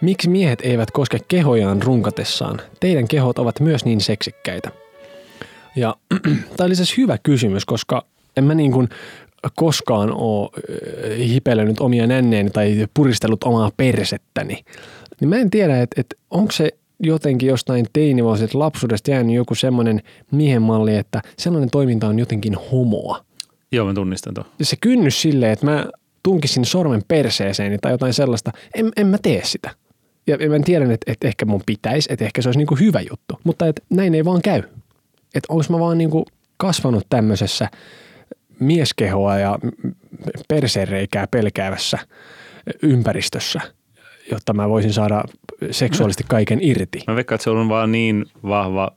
Miksi 0.00 0.28
miehet 0.28 0.58
eivät 0.62 0.90
koske 0.90 1.18
kehojaan 1.28 1.82
runkatessaan? 1.82 2.60
Teidän 2.80 3.08
kehot 3.08 3.38
ovat 3.38 3.60
myös 3.60 3.84
niin 3.84 4.00
seksikkäitä. 4.00 4.70
Ja 5.76 5.94
tämä 6.56 6.66
oli 6.66 6.76
siis 6.76 6.96
hyvä 6.96 7.18
kysymys, 7.18 7.64
koska 7.64 8.06
en 8.36 8.44
mä 8.44 8.54
niin 8.54 8.72
kuin 8.72 8.88
koskaan 9.56 10.12
ole 10.12 10.50
äh, 10.54 11.28
hipelönyt 11.28 11.80
omia 11.80 12.06
nänneeni 12.06 12.50
tai 12.50 12.86
puristellut 12.94 13.44
omaa 13.44 13.70
persettäni. 13.76 14.64
Niin 15.20 15.28
mä 15.28 15.36
en 15.36 15.50
tiedä, 15.50 15.82
että, 15.82 16.00
että 16.00 16.16
onko 16.30 16.52
se 16.52 16.70
jotenkin 17.00 17.48
jostain 17.48 17.86
teinivuosilta 17.92 18.58
lapsuudesta 18.58 19.10
jäänyt 19.10 19.34
joku 19.34 19.54
semmoinen 19.54 20.02
miehen 20.30 20.62
malli, 20.62 20.96
että 20.96 21.22
sellainen 21.38 21.70
toiminta 21.70 22.08
on 22.08 22.18
jotenkin 22.18 22.56
homoa 22.72 23.24
Joo, 23.72 23.86
mä 23.86 23.94
tunnistan 23.94 24.34
tuon. 24.34 24.46
se 24.62 24.76
kynnys 24.80 25.22
silleen, 25.22 25.52
että 25.52 25.66
mä 25.66 25.86
tunkisin 26.22 26.64
sormen 26.64 27.02
perseeseeni 27.08 27.78
tai 27.78 27.92
jotain 27.92 28.14
sellaista, 28.14 28.52
en, 28.74 28.92
en 28.96 29.06
mä 29.06 29.18
tee 29.22 29.44
sitä. 29.44 29.70
Ja 30.26 30.48
mä 30.48 30.58
tiedän, 30.64 30.90
että, 30.90 31.12
että 31.12 31.28
ehkä 31.28 31.44
mun 31.44 31.62
pitäisi, 31.66 32.12
että 32.12 32.24
ehkä 32.24 32.42
se 32.42 32.48
olisi 32.48 32.58
niinku 32.58 32.74
hyvä 32.74 33.00
juttu, 33.00 33.40
mutta 33.44 33.66
että 33.66 33.82
näin 33.90 34.14
ei 34.14 34.24
vaan 34.24 34.42
käy. 34.42 34.62
Että 35.34 35.52
onko 35.52 35.64
mä 35.70 35.78
vaan 35.78 35.98
niinku 35.98 36.26
kasvanut 36.56 37.06
tämmöisessä 37.08 37.68
mieskehoa 38.60 39.38
ja 39.38 39.58
persereikää 40.48 41.26
pelkäävässä 41.26 41.98
ympäristössä, 42.82 43.60
jotta 44.30 44.52
mä 44.52 44.68
voisin 44.68 44.92
saada 44.92 45.24
seksuaalisesti 45.70 46.24
kaiken 46.28 46.58
irti. 46.62 47.00
Mä 47.06 47.16
veikkaan, 47.16 47.36
että 47.36 47.44
se 47.44 47.50
on 47.50 47.68
vaan 47.68 47.92
niin 47.92 48.26
vahva 48.42 48.90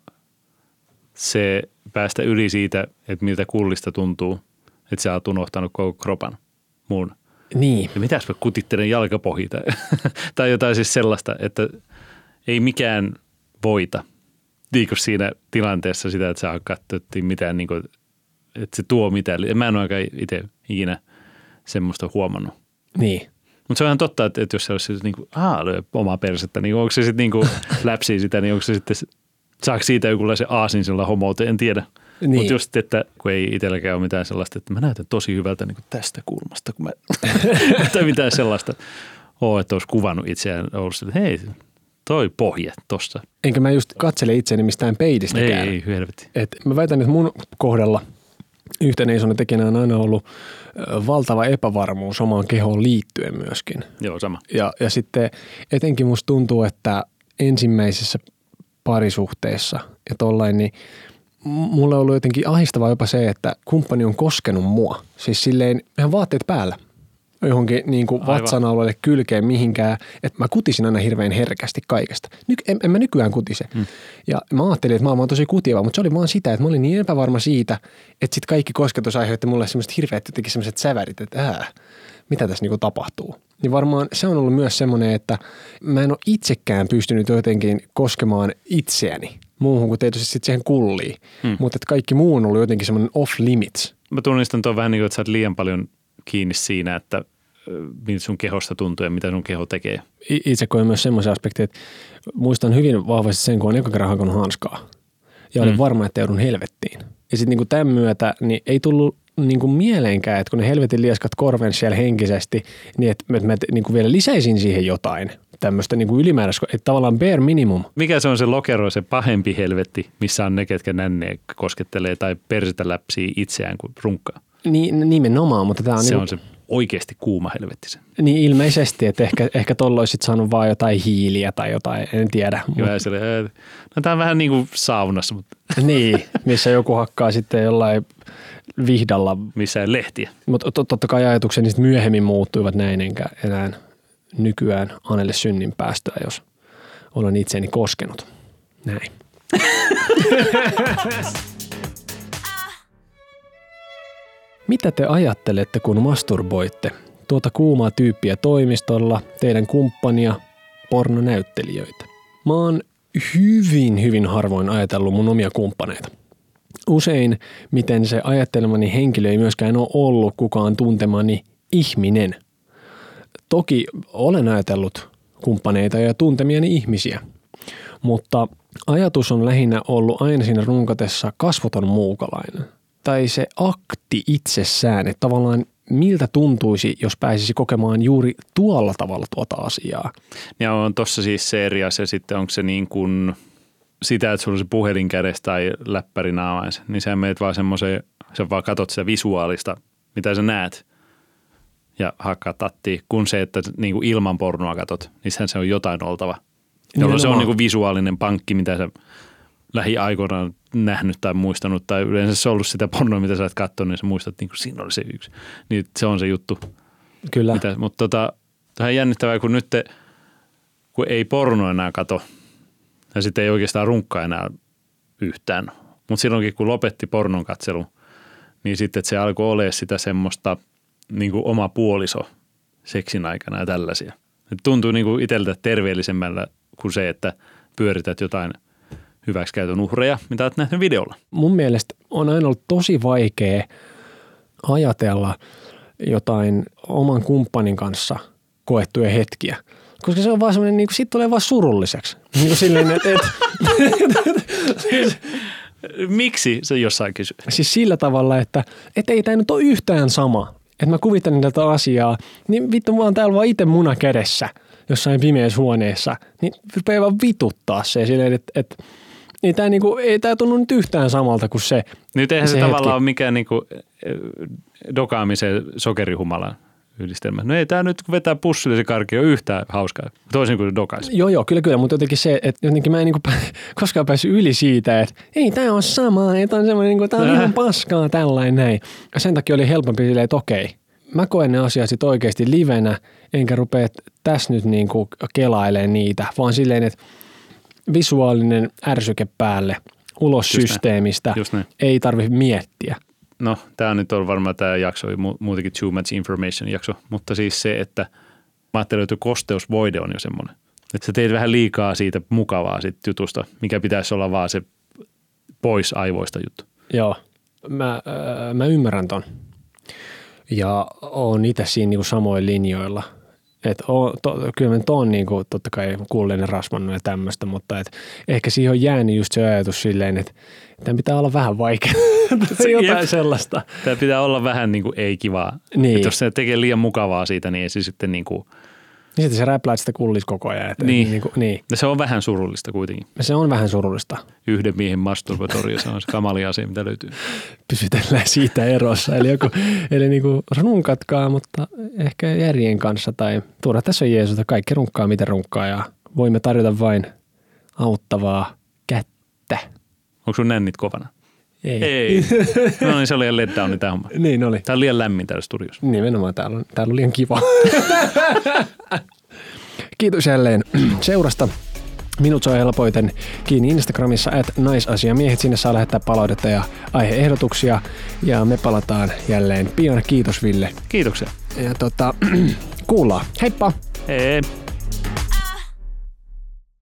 se 1.13 1.63
päästä 1.93 2.23
yli 2.23 2.49
siitä, 2.49 2.87
että 3.07 3.25
miltä 3.25 3.45
kullista 3.45 3.91
tuntuu, 3.91 4.39
että 4.91 5.03
sä 5.03 5.13
oot 5.13 5.27
unohtanut 5.27 5.71
koko 5.73 5.93
kropan 5.93 6.37
muun. 6.87 7.11
Niin, 7.55 7.89
Ja 7.95 8.01
mitäs 8.01 8.29
mä 8.29 8.35
kutittelen 8.39 8.89
jalkapohjia 8.89 9.49
tai, 9.49 9.61
tai 10.35 10.51
jotain 10.51 10.75
siis 10.75 10.93
sellaista, 10.93 11.35
että 11.39 11.69
ei 12.47 12.59
mikään 12.59 13.13
voita 13.63 14.03
niin 14.73 14.87
kuin 14.87 14.97
siinä 14.97 15.31
tilanteessa 15.51 16.11
sitä, 16.11 16.29
että 16.29 16.41
sä 16.41 16.59
katsottiin 16.63 17.25
mitään, 17.25 17.57
niin 17.57 17.67
kuin, 17.67 17.83
että 18.55 18.75
se 18.75 18.83
tuo 18.87 19.09
mitään. 19.09 19.39
Mä 19.55 19.67
en 19.67 19.75
ole 19.75 19.81
aika 19.81 19.95
itse 20.21 20.43
ikinä 20.69 20.99
semmoista 21.65 22.09
huomannut. 22.13 22.53
niin. 22.97 23.21
Mutta 23.67 23.77
se 23.77 23.83
on 23.83 23.87
ihan 23.87 23.97
totta, 23.97 24.25
että, 24.25 24.41
että 24.41 24.55
jos 24.55 24.65
se 24.65 24.73
olisi 24.73 24.93
niin 25.03 25.13
kuin, 25.13 25.29
aah, 25.35 25.63
lyö 25.63 25.81
omaa 25.93 26.17
persettä, 26.17 26.61
niin 26.61 26.75
onko 26.75 26.91
se 26.91 27.01
sitten 27.01 27.17
niin 27.17 27.31
kuin 27.31 27.49
läpsii 27.83 28.19
sitä, 28.19 28.41
niin 28.41 28.53
onko 28.53 28.61
se 28.61 28.73
sitten, 28.73 28.95
saako 29.63 29.83
siitä 29.83 30.07
jokinlaisen 30.07 30.47
aasin 30.49 30.83
sillä 30.83 31.05
homouteen, 31.05 31.49
en 31.49 31.57
tiedä. 31.57 31.83
Niin. 32.21 32.35
Mutta 32.35 32.53
just, 32.53 32.75
että 32.75 33.05
kun 33.17 33.31
ei 33.31 33.49
itselläkään 33.51 33.95
ole 33.95 34.03
mitään 34.03 34.25
sellaista, 34.25 34.57
että 34.59 34.73
mä 34.73 34.81
näytän 34.81 35.05
tosi 35.09 35.35
hyvältä 35.35 35.65
niin 35.65 35.75
kuin 35.75 35.85
tästä 35.89 36.21
kulmasta, 36.25 36.73
kun 36.73 36.85
mä, 36.85 36.91
tai 37.93 38.03
mitään 38.03 38.31
sellaista 38.31 38.73
ole, 39.41 39.61
että 39.61 39.75
olisi 39.75 39.87
kuvannut 39.87 40.27
itseään, 40.27 40.67
ollut 40.73 40.95
sille, 40.95 41.09
että 41.09 41.19
hei, 41.19 41.39
toi 42.07 42.29
pohje 42.37 42.73
tossa. 42.87 43.19
Enkä 43.43 43.59
mä 43.59 43.71
just 43.71 43.93
katsele 43.97 44.35
itseäni 44.35 44.63
mistään 44.63 44.89
Ei, 44.89 44.95
peidistäkään. 44.97 45.67
ei, 45.67 45.83
helvetti. 45.85 46.29
Et 46.35 46.55
mä 46.65 46.75
väitän, 46.75 47.01
että 47.01 47.11
mun 47.11 47.31
kohdalla 47.57 48.01
yhtenä 48.81 49.13
isona 49.13 49.35
tekijänä 49.35 49.67
on 49.67 49.75
aina 49.75 49.97
ollut 49.97 50.25
valtava 51.07 51.45
epävarmuus 51.45 52.21
omaan 52.21 52.47
kehoon 52.47 52.83
liittyen 52.83 53.37
myöskin. 53.37 53.83
Joo, 54.01 54.19
sama. 54.19 54.39
Ja, 54.53 54.73
ja 54.79 54.89
sitten 54.89 55.31
etenkin 55.71 56.07
musta 56.07 56.25
tuntuu, 56.25 56.63
että 56.63 57.03
ensimmäisessä 57.39 58.19
parisuhteessa 58.83 59.79
ja 60.09 60.15
tollain, 60.17 60.57
niin 60.57 60.71
mulle 61.43 61.95
on 61.95 62.01
ollut 62.01 62.15
jotenkin 62.15 62.47
ahistavaa 62.47 62.89
jopa 62.89 63.05
se, 63.05 63.29
että 63.29 63.55
kumppani 63.65 64.05
on 64.05 64.15
koskenut 64.15 64.63
mua. 64.63 65.01
Siis 65.17 65.43
silleen 65.43 65.81
ihan 65.97 66.11
vaatteet 66.11 66.43
päällä 66.47 66.77
johonkin 67.41 67.83
niin 67.85 68.07
kuin 68.07 68.21
Aivan. 68.21 68.35
vatsan 68.35 68.65
alueelle 68.65 68.95
kylkeen 69.01 69.45
mihinkään, 69.45 69.97
että 70.23 70.39
mä 70.39 70.47
kutisin 70.49 70.85
aina 70.85 70.99
hirveän 70.99 71.31
herkästi 71.31 71.81
kaikesta. 71.87 72.29
Nyky- 72.47 72.63
en, 72.67 72.79
en 72.83 72.91
mä 72.91 72.99
nykyään 72.99 73.31
kutise. 73.31 73.65
Hmm. 73.73 73.85
Ja 74.27 74.41
mä 74.53 74.69
ajattelin, 74.69 74.95
että 74.95 75.03
mä 75.03 75.09
oon 75.09 75.27
tosi 75.27 75.45
kutiva, 75.45 75.83
mutta 75.83 75.97
se 75.97 76.01
oli 76.01 76.13
vaan 76.13 76.27
sitä, 76.27 76.53
että 76.53 76.63
mä 76.63 76.69
olin 76.69 76.81
niin 76.81 76.99
epävarma 76.99 77.39
siitä, 77.39 77.79
että 78.21 78.35
sit 78.35 78.45
kaikki 78.45 78.73
kosketus 78.73 79.15
aiheutti 79.15 79.47
mulle 79.47 79.67
semmoiset 79.67 79.97
hirveät 79.97 80.27
jotenkin 80.27 80.51
semmoiset 80.51 80.77
sävärit, 80.77 81.21
että 81.21 81.41
ää, 81.41 81.67
mitä 82.29 82.47
tässä 82.47 82.63
niinku 82.63 82.77
tapahtuu. 82.77 83.35
Niin 83.61 83.71
varmaan 83.71 84.07
se 84.13 84.27
on 84.27 84.37
ollut 84.37 84.55
myös 84.55 84.77
semmoinen, 84.77 85.11
että 85.11 85.37
mä 85.81 86.01
en 86.01 86.11
ole 86.11 86.17
itsekään 86.25 86.87
pystynyt 86.87 87.29
jotenkin 87.29 87.81
koskemaan 87.93 88.51
itseäni 88.65 89.39
muuhun 89.59 89.87
kuin 89.87 89.99
tietysti 89.99 90.25
sitten 90.25 90.45
siihen 90.45 90.63
kulliin. 90.63 91.15
Hmm. 91.43 91.57
Mutta 91.59 91.77
että 91.77 91.89
kaikki 91.89 92.13
muu 92.15 92.35
on 92.35 92.45
ollut 92.45 92.61
jotenkin 92.61 92.85
semmoinen 92.85 93.09
off 93.13 93.39
limits. 93.39 93.95
Mä 94.09 94.21
tunnistan 94.21 94.61
tuon 94.61 94.75
vähän 94.75 94.91
niin 94.91 94.99
kuin, 94.99 95.05
että 95.05 95.15
sä 95.15 95.21
oot 95.21 95.27
liian 95.27 95.55
paljon 95.55 95.89
kiinni 96.27 96.53
siinä, 96.53 96.95
että 96.95 97.21
miltä 98.07 98.23
sun 98.25 98.37
kehosta 98.37 98.75
tuntuu 98.75 99.03
ja 99.03 99.09
mitä 99.09 99.29
sun 99.29 99.43
keho 99.43 99.65
tekee. 99.65 100.01
Itse 100.29 100.67
koen 100.67 100.87
myös 100.87 101.03
semmoisen 101.03 101.31
aspektin, 101.31 101.63
että 101.63 101.79
muistan 102.33 102.75
hyvin 102.75 103.07
vahvasti 103.07 103.43
sen, 103.43 103.59
kun 103.59 103.69
on 103.69 103.75
eka 103.75 103.91
kerran 103.91 104.09
hakannut 104.09 104.35
hanskaa. 104.35 104.89
Ja 105.55 105.61
olin 105.61 105.73
mm. 105.73 105.77
varma, 105.77 106.05
että 106.05 106.21
joudun 106.21 106.39
helvettiin. 106.39 106.99
Ja 107.31 107.37
sitten 107.37 107.57
niin 107.57 107.67
tämän 107.67 107.87
myötä 107.87 108.33
niin 108.41 108.61
ei 108.65 108.79
tullut 108.79 109.15
niin 109.37 109.59
kuin 109.59 109.71
mieleenkään, 109.71 110.39
että 110.39 110.51
kun 110.51 110.59
ne 110.59 110.67
helvetin 110.67 111.01
lieskat 111.01 111.35
korven 111.35 111.73
siellä 111.73 111.97
henkisesti, 111.97 112.63
niin 112.97 113.11
että 113.11 113.25
mä, 113.27 113.39
mä 113.39 113.55
niin 113.71 113.83
kuin 113.83 113.93
vielä 113.93 114.11
lisäisin 114.11 114.59
siihen 114.59 114.85
jotain 114.85 115.31
tämmöistä 115.59 115.95
niin 115.95 116.07
kuin 116.07 116.21
ylimääräistä, 116.21 116.65
että 116.73 116.85
tavallaan 116.85 117.19
bare 117.19 117.37
minimum. 117.37 117.83
Mikä 117.95 118.19
se 118.19 118.27
on 118.27 118.37
se 118.37 118.45
lokero, 118.45 118.89
se 118.89 119.01
pahempi 119.01 119.57
helvetti, 119.57 120.09
missä 120.21 120.45
on 120.45 120.55
ne, 120.55 120.65
ketkä 120.65 120.93
nänne 120.93 121.39
koskettelee 121.55 122.15
tai 122.15 122.35
persitä 122.49 122.87
läpsii 122.87 123.33
itseään 123.35 123.75
kuin 123.77 123.93
runkkaa? 124.03 124.39
Niin, 124.63 125.09
nimenomaan, 125.09 125.67
mutta 125.67 125.83
tämä 125.83 125.97
on... 125.97 126.03
Se 126.03 126.09
niin, 126.09 126.21
on 126.21 126.27
se 126.27 126.37
oikeasti 126.67 127.15
kuuma 127.19 127.51
helvetti 127.59 127.89
se. 127.89 127.99
Niin 128.21 128.37
ilmeisesti, 128.37 129.05
että 129.05 129.23
ehkä, 129.23 129.49
ehkä 129.53 129.75
tuolla 129.75 130.01
olisit 130.01 130.21
saanut 130.21 130.51
vaan 130.51 130.69
jotain 130.69 130.99
hiiliä 130.99 131.51
tai 131.51 131.71
jotain, 131.71 132.07
en 132.13 132.27
tiedä. 132.27 132.61
Joo, 132.75 132.87
mutta... 132.87 133.09
oli, 133.09 133.19
no 133.95 134.01
tämä 134.01 134.13
on 134.13 134.19
vähän 134.19 134.37
niin 134.37 134.51
kuin 134.51 134.69
saunassa. 134.73 135.35
Mutta... 135.35 135.57
Niin, 135.81 136.23
missä 136.45 136.69
joku 136.69 136.93
hakkaa 136.93 137.31
sitten 137.31 137.63
jollain 137.63 138.05
vihdalla. 138.85 139.37
Missä 139.55 139.83
lehtiä. 139.85 140.29
Mutta 140.45 140.71
tot, 140.71 140.87
totta 140.87 141.07
kai 141.07 141.25
ajatukseni 141.25 141.69
myöhemmin 141.77 142.23
muuttuivat 142.23 142.75
näin, 142.75 143.01
enkä 143.01 143.25
enää 143.43 143.71
nykyään 144.37 144.91
anelle 145.03 145.33
synnin 145.33 145.73
päästöä, 145.77 146.15
jos 146.23 146.43
olen 147.15 147.35
itseni 147.35 147.67
koskenut. 147.67 148.25
Näin. 148.85 149.11
Mitä 154.67 154.91
te 154.91 155.05
ajattelette, 155.05 155.79
kun 155.79 156.01
masturboitte? 156.01 156.91
Tuota 157.27 157.49
kuumaa 157.53 157.91
tyyppiä 157.91 158.35
toimistolla, 158.35 159.21
teidän 159.39 159.67
kumppania, 159.67 160.35
pornonäyttelijöitä. 160.89 162.05
Mä 162.45 162.53
oon 162.53 162.81
hyvin, 163.35 164.01
hyvin 164.01 164.25
harvoin 164.25 164.69
ajatellut 164.69 165.13
mun 165.13 165.29
omia 165.29 165.49
kumppaneita. 165.53 166.09
Usein, 166.89 167.39
miten 167.71 168.05
se 168.05 168.21
ajattelemani 168.23 168.93
henkilö 168.93 169.29
ei 169.29 169.37
myöskään 169.37 169.77
ole 169.77 169.87
ollut 169.93 170.33
kukaan 170.37 170.75
tuntemani 170.75 171.43
ihminen. 171.71 172.35
Toki 173.49 173.85
olen 174.13 174.47
ajatellut 174.47 175.09
kumppaneita 175.43 175.99
ja 175.99 176.13
tuntemiani 176.13 176.75
ihmisiä, 176.75 177.19
mutta 178.01 178.47
ajatus 178.87 179.31
on 179.31 179.45
lähinnä 179.45 179.81
ollut 179.87 180.21
aina 180.21 180.43
siinä 180.43 180.63
runkotessa 180.65 181.33
kasvoton 181.37 181.87
muukalainen– 181.87 182.65
tai 183.07 183.27
se 183.27 183.47
akti 183.55 184.23
itsessään, 184.27 185.07
että 185.07 185.19
tavallaan 185.19 185.65
miltä 185.89 186.27
tuntuisi, 186.33 186.95
jos 187.01 187.17
pääsisi 187.17 187.53
kokemaan 187.53 188.01
juuri 188.01 188.35
tuolla 188.55 188.93
tavalla 188.97 189.25
tuota 189.35 189.55
asiaa. 189.55 190.11
Ja 190.59 190.73
on 190.73 190.93
tuossa 190.93 191.23
siis 191.23 191.49
se 191.49 191.65
eri 191.65 191.83
asia 191.83 192.05
sitten, 192.05 192.37
onko 192.37 192.49
se 192.49 192.63
niin 192.63 192.87
kuin 192.87 193.33
sitä, 194.03 194.33
että 194.33 194.43
sulla 194.43 194.55
on 194.55 194.59
se 194.59 194.65
puhelin 194.69 195.07
kädessä 195.07 195.43
tai 195.43 195.71
läppäri 195.85 196.31
naamaissa, 196.31 196.81
niin 196.87 197.01
sä 197.01 197.15
meet 197.15 197.39
vaan 197.39 197.55
semmoiseen, 197.55 198.03
sä 198.33 198.49
vaan 198.49 198.63
katot 198.63 198.89
sitä 198.89 199.05
visuaalista, 199.05 199.77
mitä 200.15 200.35
sä 200.35 200.41
näet 200.41 200.85
ja 201.99 202.13
hakkaa 202.19 202.53
tatti, 202.53 203.01
kun 203.09 203.27
se, 203.27 203.41
että 203.41 203.61
niin 203.77 203.93
kuin 203.93 204.07
ilman 204.07 204.37
pornoa 204.37 204.75
katot, 204.75 205.11
niin 205.23 205.31
sehän 205.31 205.47
se 205.47 205.59
on 205.59 205.69
jotain 205.69 206.03
oltava. 206.03 206.37
Jolloin 206.95 207.19
se 207.19 207.27
on 207.27 207.37
niin 207.37 207.45
kuin 207.47 207.57
visuaalinen 207.57 208.17
pankki, 208.17 208.53
mitä 208.53 208.77
sä 208.77 208.89
lähiaikoina 209.73 210.51
nähnyt 210.73 211.17
tai 211.21 211.33
muistanut, 211.33 211.83
tai 211.87 212.01
yleensä 212.01 212.35
se 212.35 212.49
on 212.49 212.53
ollut 212.53 212.67
sitä 212.67 212.87
pornoa, 212.87 213.19
mitä 213.19 213.35
sä 213.35 213.45
et 213.45 213.53
katsonut, 213.53 213.89
niin 213.89 213.97
sä 213.97 214.05
muistat, 214.05 214.31
että 214.33 214.43
niin 214.43 214.49
kuin 214.49 214.57
siinä 214.57 214.83
oli 214.83 214.91
se 214.91 215.03
yksi. 215.13 215.31
Niin 215.69 215.85
se 215.99 216.05
on 216.05 216.19
se 216.19 216.27
juttu. 216.27 216.59
Kyllä. 217.31 217.53
Mitä, 217.53 217.75
mutta 217.77 217.97
tota, 217.97 218.33
tähän 218.75 218.95
jännittävää, 218.95 219.39
kun 219.39 219.51
nyt 219.51 219.67
te, 219.69 219.83
kun 220.93 221.05
ei 221.09 221.25
porno 221.25 221.69
enää 221.69 221.91
kato, 221.91 222.21
ja 223.15 223.21
sitten 223.21 223.43
ei 223.43 223.49
oikeastaan 223.49 223.87
runkkaa 223.87 224.23
enää 224.23 224.49
yhtään. 225.21 225.71
Mutta 226.09 226.21
silloinkin, 226.21 226.53
kun 226.53 226.67
lopetti 226.67 227.07
pornon 227.07 227.45
katselu, 227.45 227.85
niin 228.63 228.77
sitten 228.77 228.99
että 228.99 229.09
se 229.09 229.17
alkoi 229.17 229.51
olemaan 229.51 229.73
sitä 229.73 229.97
semmoista 229.97 230.57
niin 231.11 231.31
kuin 231.31 231.45
oma 231.45 231.69
puoliso 231.69 232.29
seksin 232.83 233.25
aikana 233.25 233.59
ja 233.59 233.65
tällaisia. 233.65 234.13
Et 234.51 234.59
tuntuu 234.63 234.91
niin 234.91 235.05
kuin 235.05 235.23
itseltä 235.23 235.55
terveellisemmällä 235.61 236.47
kuin 236.81 236.91
se, 236.91 237.09
että 237.09 237.33
pyörität 237.77 238.21
jotain– 238.21 238.53
hyväksikäytön 239.27 239.79
uhreja, 239.79 240.17
mitä 240.29 240.43
olet 240.43 240.57
nähnyt 240.57 240.79
videolla? 240.79 241.15
Mun 241.31 241.55
mielestä 241.55 241.95
on 242.09 242.29
aina 242.29 242.47
ollut 242.47 242.61
tosi 242.67 243.03
vaikea 243.03 243.63
ajatella 244.63 245.35
jotain 245.99 246.65
oman 246.87 247.23
kumppanin 247.23 247.75
kanssa 247.75 248.19
koettuja 248.65 249.09
hetkiä. 249.09 249.57
Koska 250.03 250.21
se 250.21 250.31
on 250.31 250.39
vaan 250.39 250.53
semmoinen, 250.53 250.77
niin 250.77 250.87
kuin, 250.87 250.95
siitä 250.95 251.09
tulee 251.09 251.29
vaan 251.29 251.41
surulliseksi. 251.41 252.17
Niin 252.35 252.47
kuin 252.47 252.57
silleen, 252.57 252.91
että, 252.91 253.09
et, 253.09 253.21
siis, 254.77 255.17
Miksi 256.07 256.59
se 256.63 256.77
jossain 256.77 257.13
kysyy? 257.13 257.37
Siis 257.49 257.73
sillä 257.73 257.97
tavalla, 257.97 258.37
että, 258.37 258.63
että 258.95 259.13
ei 259.13 259.23
tämä 259.23 259.37
nyt 259.37 259.51
ole 259.51 259.63
yhtään 259.63 260.09
sama. 260.09 260.55
Että 260.71 260.85
mä 260.85 260.97
kuvittelen 260.97 261.41
tätä 261.41 261.69
asiaa, 261.69 262.17
niin 262.47 262.71
vittu 262.71 262.95
mä 262.95 263.03
oon 263.03 263.13
täällä 263.13 263.35
vaan 263.35 263.45
itse 263.45 263.65
muna 263.65 263.95
kädessä 263.95 264.49
jossain 264.89 265.21
pimeässä 265.21 265.57
huoneessa. 265.57 266.15
Niin 266.41 266.53
rupeaa 266.75 267.01
vaan 267.01 267.17
vituttaa 267.21 267.83
se 267.83 268.05
silleen, 268.05 268.33
että, 268.33 268.59
että 268.59 268.75
niin 269.43 269.55
tämä 269.55 269.69
niinku, 269.69 269.95
ei 269.95 270.19
tämä 270.19 270.35
tunnu 270.35 270.57
nyt 270.57 270.71
yhtään 270.71 271.09
samalta 271.09 271.49
kuin 271.49 271.61
se 271.61 271.83
Nyt 272.15 272.31
eihän 272.31 272.47
se, 272.47 272.53
se 272.53 272.59
tavallaan 272.59 272.95
ole 272.95 273.03
mikään 273.03 273.33
niinku 273.33 273.65
eh, 273.71 274.15
dokaamisen 274.95 275.63
sokerihumalan 275.77 276.55
yhdistelmä. 276.99 277.41
No 277.43 277.55
ei 277.55 277.65
tämä 277.65 277.83
nyt, 277.83 278.03
kun 278.03 278.11
vetää 278.11 278.35
pussille 278.35 278.77
se 278.77 278.83
karki, 278.83 279.17
on 279.17 279.25
yhtään 279.25 279.65
hauskaa, 279.69 280.09
toisin 280.31 280.57
kuin 280.57 280.75
dokais. 280.75 281.09
Joo, 281.13 281.29
joo, 281.29 281.45
kyllä, 281.45 281.61
kyllä, 281.61 281.77
mutta 281.77 281.93
jotenkin 281.93 282.17
se, 282.17 282.39
että 282.43 282.67
jotenkin 282.67 282.91
mä 282.91 282.99
en 282.99 283.05
niinku 283.05 283.19
koskaan 283.81 284.05
päässyt 284.05 284.31
yli 284.31 284.53
siitä, 284.53 285.01
että 285.01 285.15
ei 285.35 285.51
tämä 285.51 285.73
ole 285.73 285.81
sama, 285.81 286.37
että 286.37 286.55
on 286.55 286.65
semmoinen, 286.65 286.89
niinku, 286.89 287.07
tämä 287.07 287.23
on 287.23 287.35
ihan 287.35 287.53
paskaa 287.63 288.09
tällainen 288.09 288.55
näin. 288.55 288.79
Ja 289.13 289.19
sen 289.19 289.33
takia 289.33 289.55
oli 289.55 289.69
helpompi 289.69 290.03
silleen, 290.03 290.23
että 290.23 290.35
okei, 290.35 290.75
mä 291.13 291.27
koen 291.27 291.51
ne 291.51 291.57
asiat 291.57 291.89
sitten 291.89 292.09
oikeasti 292.09 292.51
livenä, 292.51 292.97
enkä 293.33 293.55
rupea 293.55 293.87
tässä 294.23 294.53
nyt 294.53 294.65
niinku 294.65 295.07
kelailemaan 295.33 295.93
niitä, 295.93 296.25
vaan 296.37 296.53
silleen, 296.53 296.83
että 296.83 297.03
visuaalinen 297.93 298.69
ärsyke 298.87 299.27
päälle 299.37 299.77
ulos 300.19 300.53
Just 300.53 300.67
systeemistä. 300.67 301.35
Ei 301.79 301.99
tarvitse 301.99 302.29
miettiä. 302.29 302.95
No, 303.39 303.57
tämä 303.77 303.95
nyt 303.95 304.11
on 304.11 304.27
varmaan 304.27 304.55
tämä 304.55 304.75
jakso, 304.75 305.07
muutenkin 305.39 305.71
too 305.79 305.91
much 305.91 306.13
information 306.13 306.69
jakso, 306.69 306.93
mutta 307.09 307.35
siis 307.35 307.61
se, 307.61 307.79
että 307.79 308.01
mä 308.73 308.79
ajattelin, 308.79 309.03
että 309.03 309.15
kosteusvoide 309.19 310.01
on 310.01 310.09
jo 310.13 310.19
semmoinen. 310.19 310.55
Että 310.93 311.05
sä 311.05 311.13
teet 311.13 311.31
vähän 311.31 311.51
liikaa 311.51 311.95
siitä 311.95 312.21
mukavaa 312.29 312.81
siitä 312.81 312.99
jutusta, 313.07 313.45
mikä 313.61 313.79
pitäisi 313.79 314.13
olla 314.13 314.31
vaan 314.31 314.49
se 314.49 314.61
pois 315.61 315.93
aivoista 315.93 316.39
juttu. 316.39 316.63
Joo, 316.93 317.15
mä, 317.69 317.93
äh, 317.95 318.53
mä 318.53 318.65
ymmärrän 318.65 319.07
ton. 319.07 319.23
Ja 320.51 320.87
on 321.01 321.45
itse 321.45 321.65
siinä 321.65 321.89
niinku 321.89 322.03
samoin 322.03 322.45
linjoilla– 322.45 323.03
et 323.65 323.81
o, 323.87 324.13
to, 324.21 324.51
kyllä 324.57 324.77
mä 324.77 324.83
tuon 324.85 325.11
niin 325.11 325.25
kuin, 325.25 325.45
totta 325.49 325.69
kai 325.69 325.97
kuullinen 326.09 326.49
rasvannut 326.49 326.93
ja 326.93 326.99
tämmöistä, 327.03 327.45
mutta 327.45 327.79
et 327.79 327.91
ehkä 328.27 328.49
siihen 328.49 328.71
on 328.71 328.81
jäänyt 328.81 329.15
just 329.15 329.31
se 329.31 329.45
ajatus 329.45 329.81
silleen, 329.81 330.17
että 330.17 330.31
tämä 330.83 330.97
pitää 330.97 331.19
olla 331.19 331.33
vähän 331.33 331.57
vaikea. 331.57 331.93
jotain 332.71 332.85
Jep. 332.85 333.09
sellaista. 333.09 333.61
Tämä 333.83 333.95
pitää 333.95 334.21
olla 334.21 334.43
vähän 334.43 334.71
niin 334.71 334.83
kuin 334.83 334.99
ei 334.99 335.17
kivaa. 335.17 335.59
Niin. 335.75 335.95
Että 335.95 336.07
jos 336.07 336.19
se 336.19 336.31
tekee 336.31 336.61
liian 336.61 336.79
mukavaa 336.79 337.25
siitä, 337.25 337.51
niin 337.51 337.63
ei 337.63 337.69
se 337.69 337.81
sitten 337.81 338.11
niin 338.11 338.25
kuin– 338.25 338.45
niin 339.17 339.23
sitten 339.23 339.37
se 339.37 339.45
räpläät 339.45 339.79
sitä 339.79 339.91
kullis 339.93 340.25
koko 340.25 340.49
ajan. 340.49 340.71
Että 340.71 340.85
niin. 340.85 341.11
Niin, 341.11 341.21
kuin, 341.21 341.31
niin. 341.35 341.63
Ja 341.71 341.77
se 341.77 341.85
on 341.85 341.97
vähän 341.97 342.21
surullista 342.21 342.71
kuitenkin. 342.71 343.07
Se 343.19 343.35
on 343.35 343.49
vähän 343.49 343.69
surullista. 343.69 344.17
Yhden 344.47 344.73
miehen 344.77 344.99
masturbatorio, 344.99 345.79
se 345.79 345.89
on 345.89 346.01
se 346.01 346.11
kamali 346.11 346.45
asia, 346.45 346.67
mitä 346.67 346.85
löytyy. 346.85 347.09
Pysytellään 347.67 348.27
siitä 348.27 348.65
erossa. 348.65 349.15
Eli, 349.15 349.29
joku, 349.29 349.49
eli 349.91 350.09
niin 350.09 350.21
kuin 350.21 350.43
runkatkaa, 350.57 351.29
mutta 351.29 351.67
ehkä 351.97 352.27
järjen 352.27 352.77
kanssa. 352.77 353.13
Tai 353.17 353.41
tuoda 353.61 353.81
tässä 353.81 354.05
on 354.05 354.11
Jeesus, 354.11 354.33
että 354.33 354.45
kaikki 354.47 354.73
runkkaa, 354.73 355.07
miten 355.07 355.27
runkkaa. 355.27 355.67
Ja 355.67 355.83
voimme 356.15 356.39
tarjota 356.39 356.79
vain 356.79 357.05
auttavaa 357.77 358.53
kättä. 358.87 359.57
Onko 360.19 360.33
sun 360.35 360.47
nännit 360.47 360.77
kovana? 360.77 361.07
Ei. 361.67 361.83
Ei. 361.83 362.25
No 362.81 362.97
niin, 362.97 363.07
se 363.07 363.13
oli 363.15 363.23
liian 363.23 363.37
letdowni 363.37 363.77
tämä 363.77 363.91
homma. 363.91 364.09
Niin 364.17 364.43
oli. 364.43 364.59
Tämä 364.59 364.73
on 364.73 364.79
liian 364.79 364.97
lämmin 364.97 365.27
täällä 365.27 365.41
studiossa. 365.41 365.79
Nimenomaan, 365.85 366.33
täällä 366.33 366.57
on, 366.57 366.65
täällä 366.75 366.91
on 366.91 366.95
liian 366.95 367.11
kiva. 367.11 367.41
Kiitos 369.97 370.25
jälleen 370.25 370.63
seurasta. 371.01 371.47
Minut 372.19 372.43
saa 372.43 372.53
helpoiten 372.53 373.11
kiinni 373.43 373.69
Instagramissa, 373.69 374.31
että 374.31 374.53
naisasiamiehet. 374.57 375.39
Sinne 375.39 375.57
saa 375.57 375.73
lähettää 375.73 375.99
palautetta 375.99 376.49
ja 376.49 376.63
aiheehdotuksia. 376.93 377.81
Ja 378.23 378.45
me 378.45 378.57
palataan 378.57 379.11
jälleen 379.29 379.69
pian. 379.75 380.01
Kiitos 380.07 380.43
Ville. 380.43 380.69
Kiitoksia. 380.89 381.29
ja 381.57 381.73
tota, 381.73 382.13
kuullaan. 382.87 383.25
Heippa! 383.41 383.71
Hei. 384.07 384.41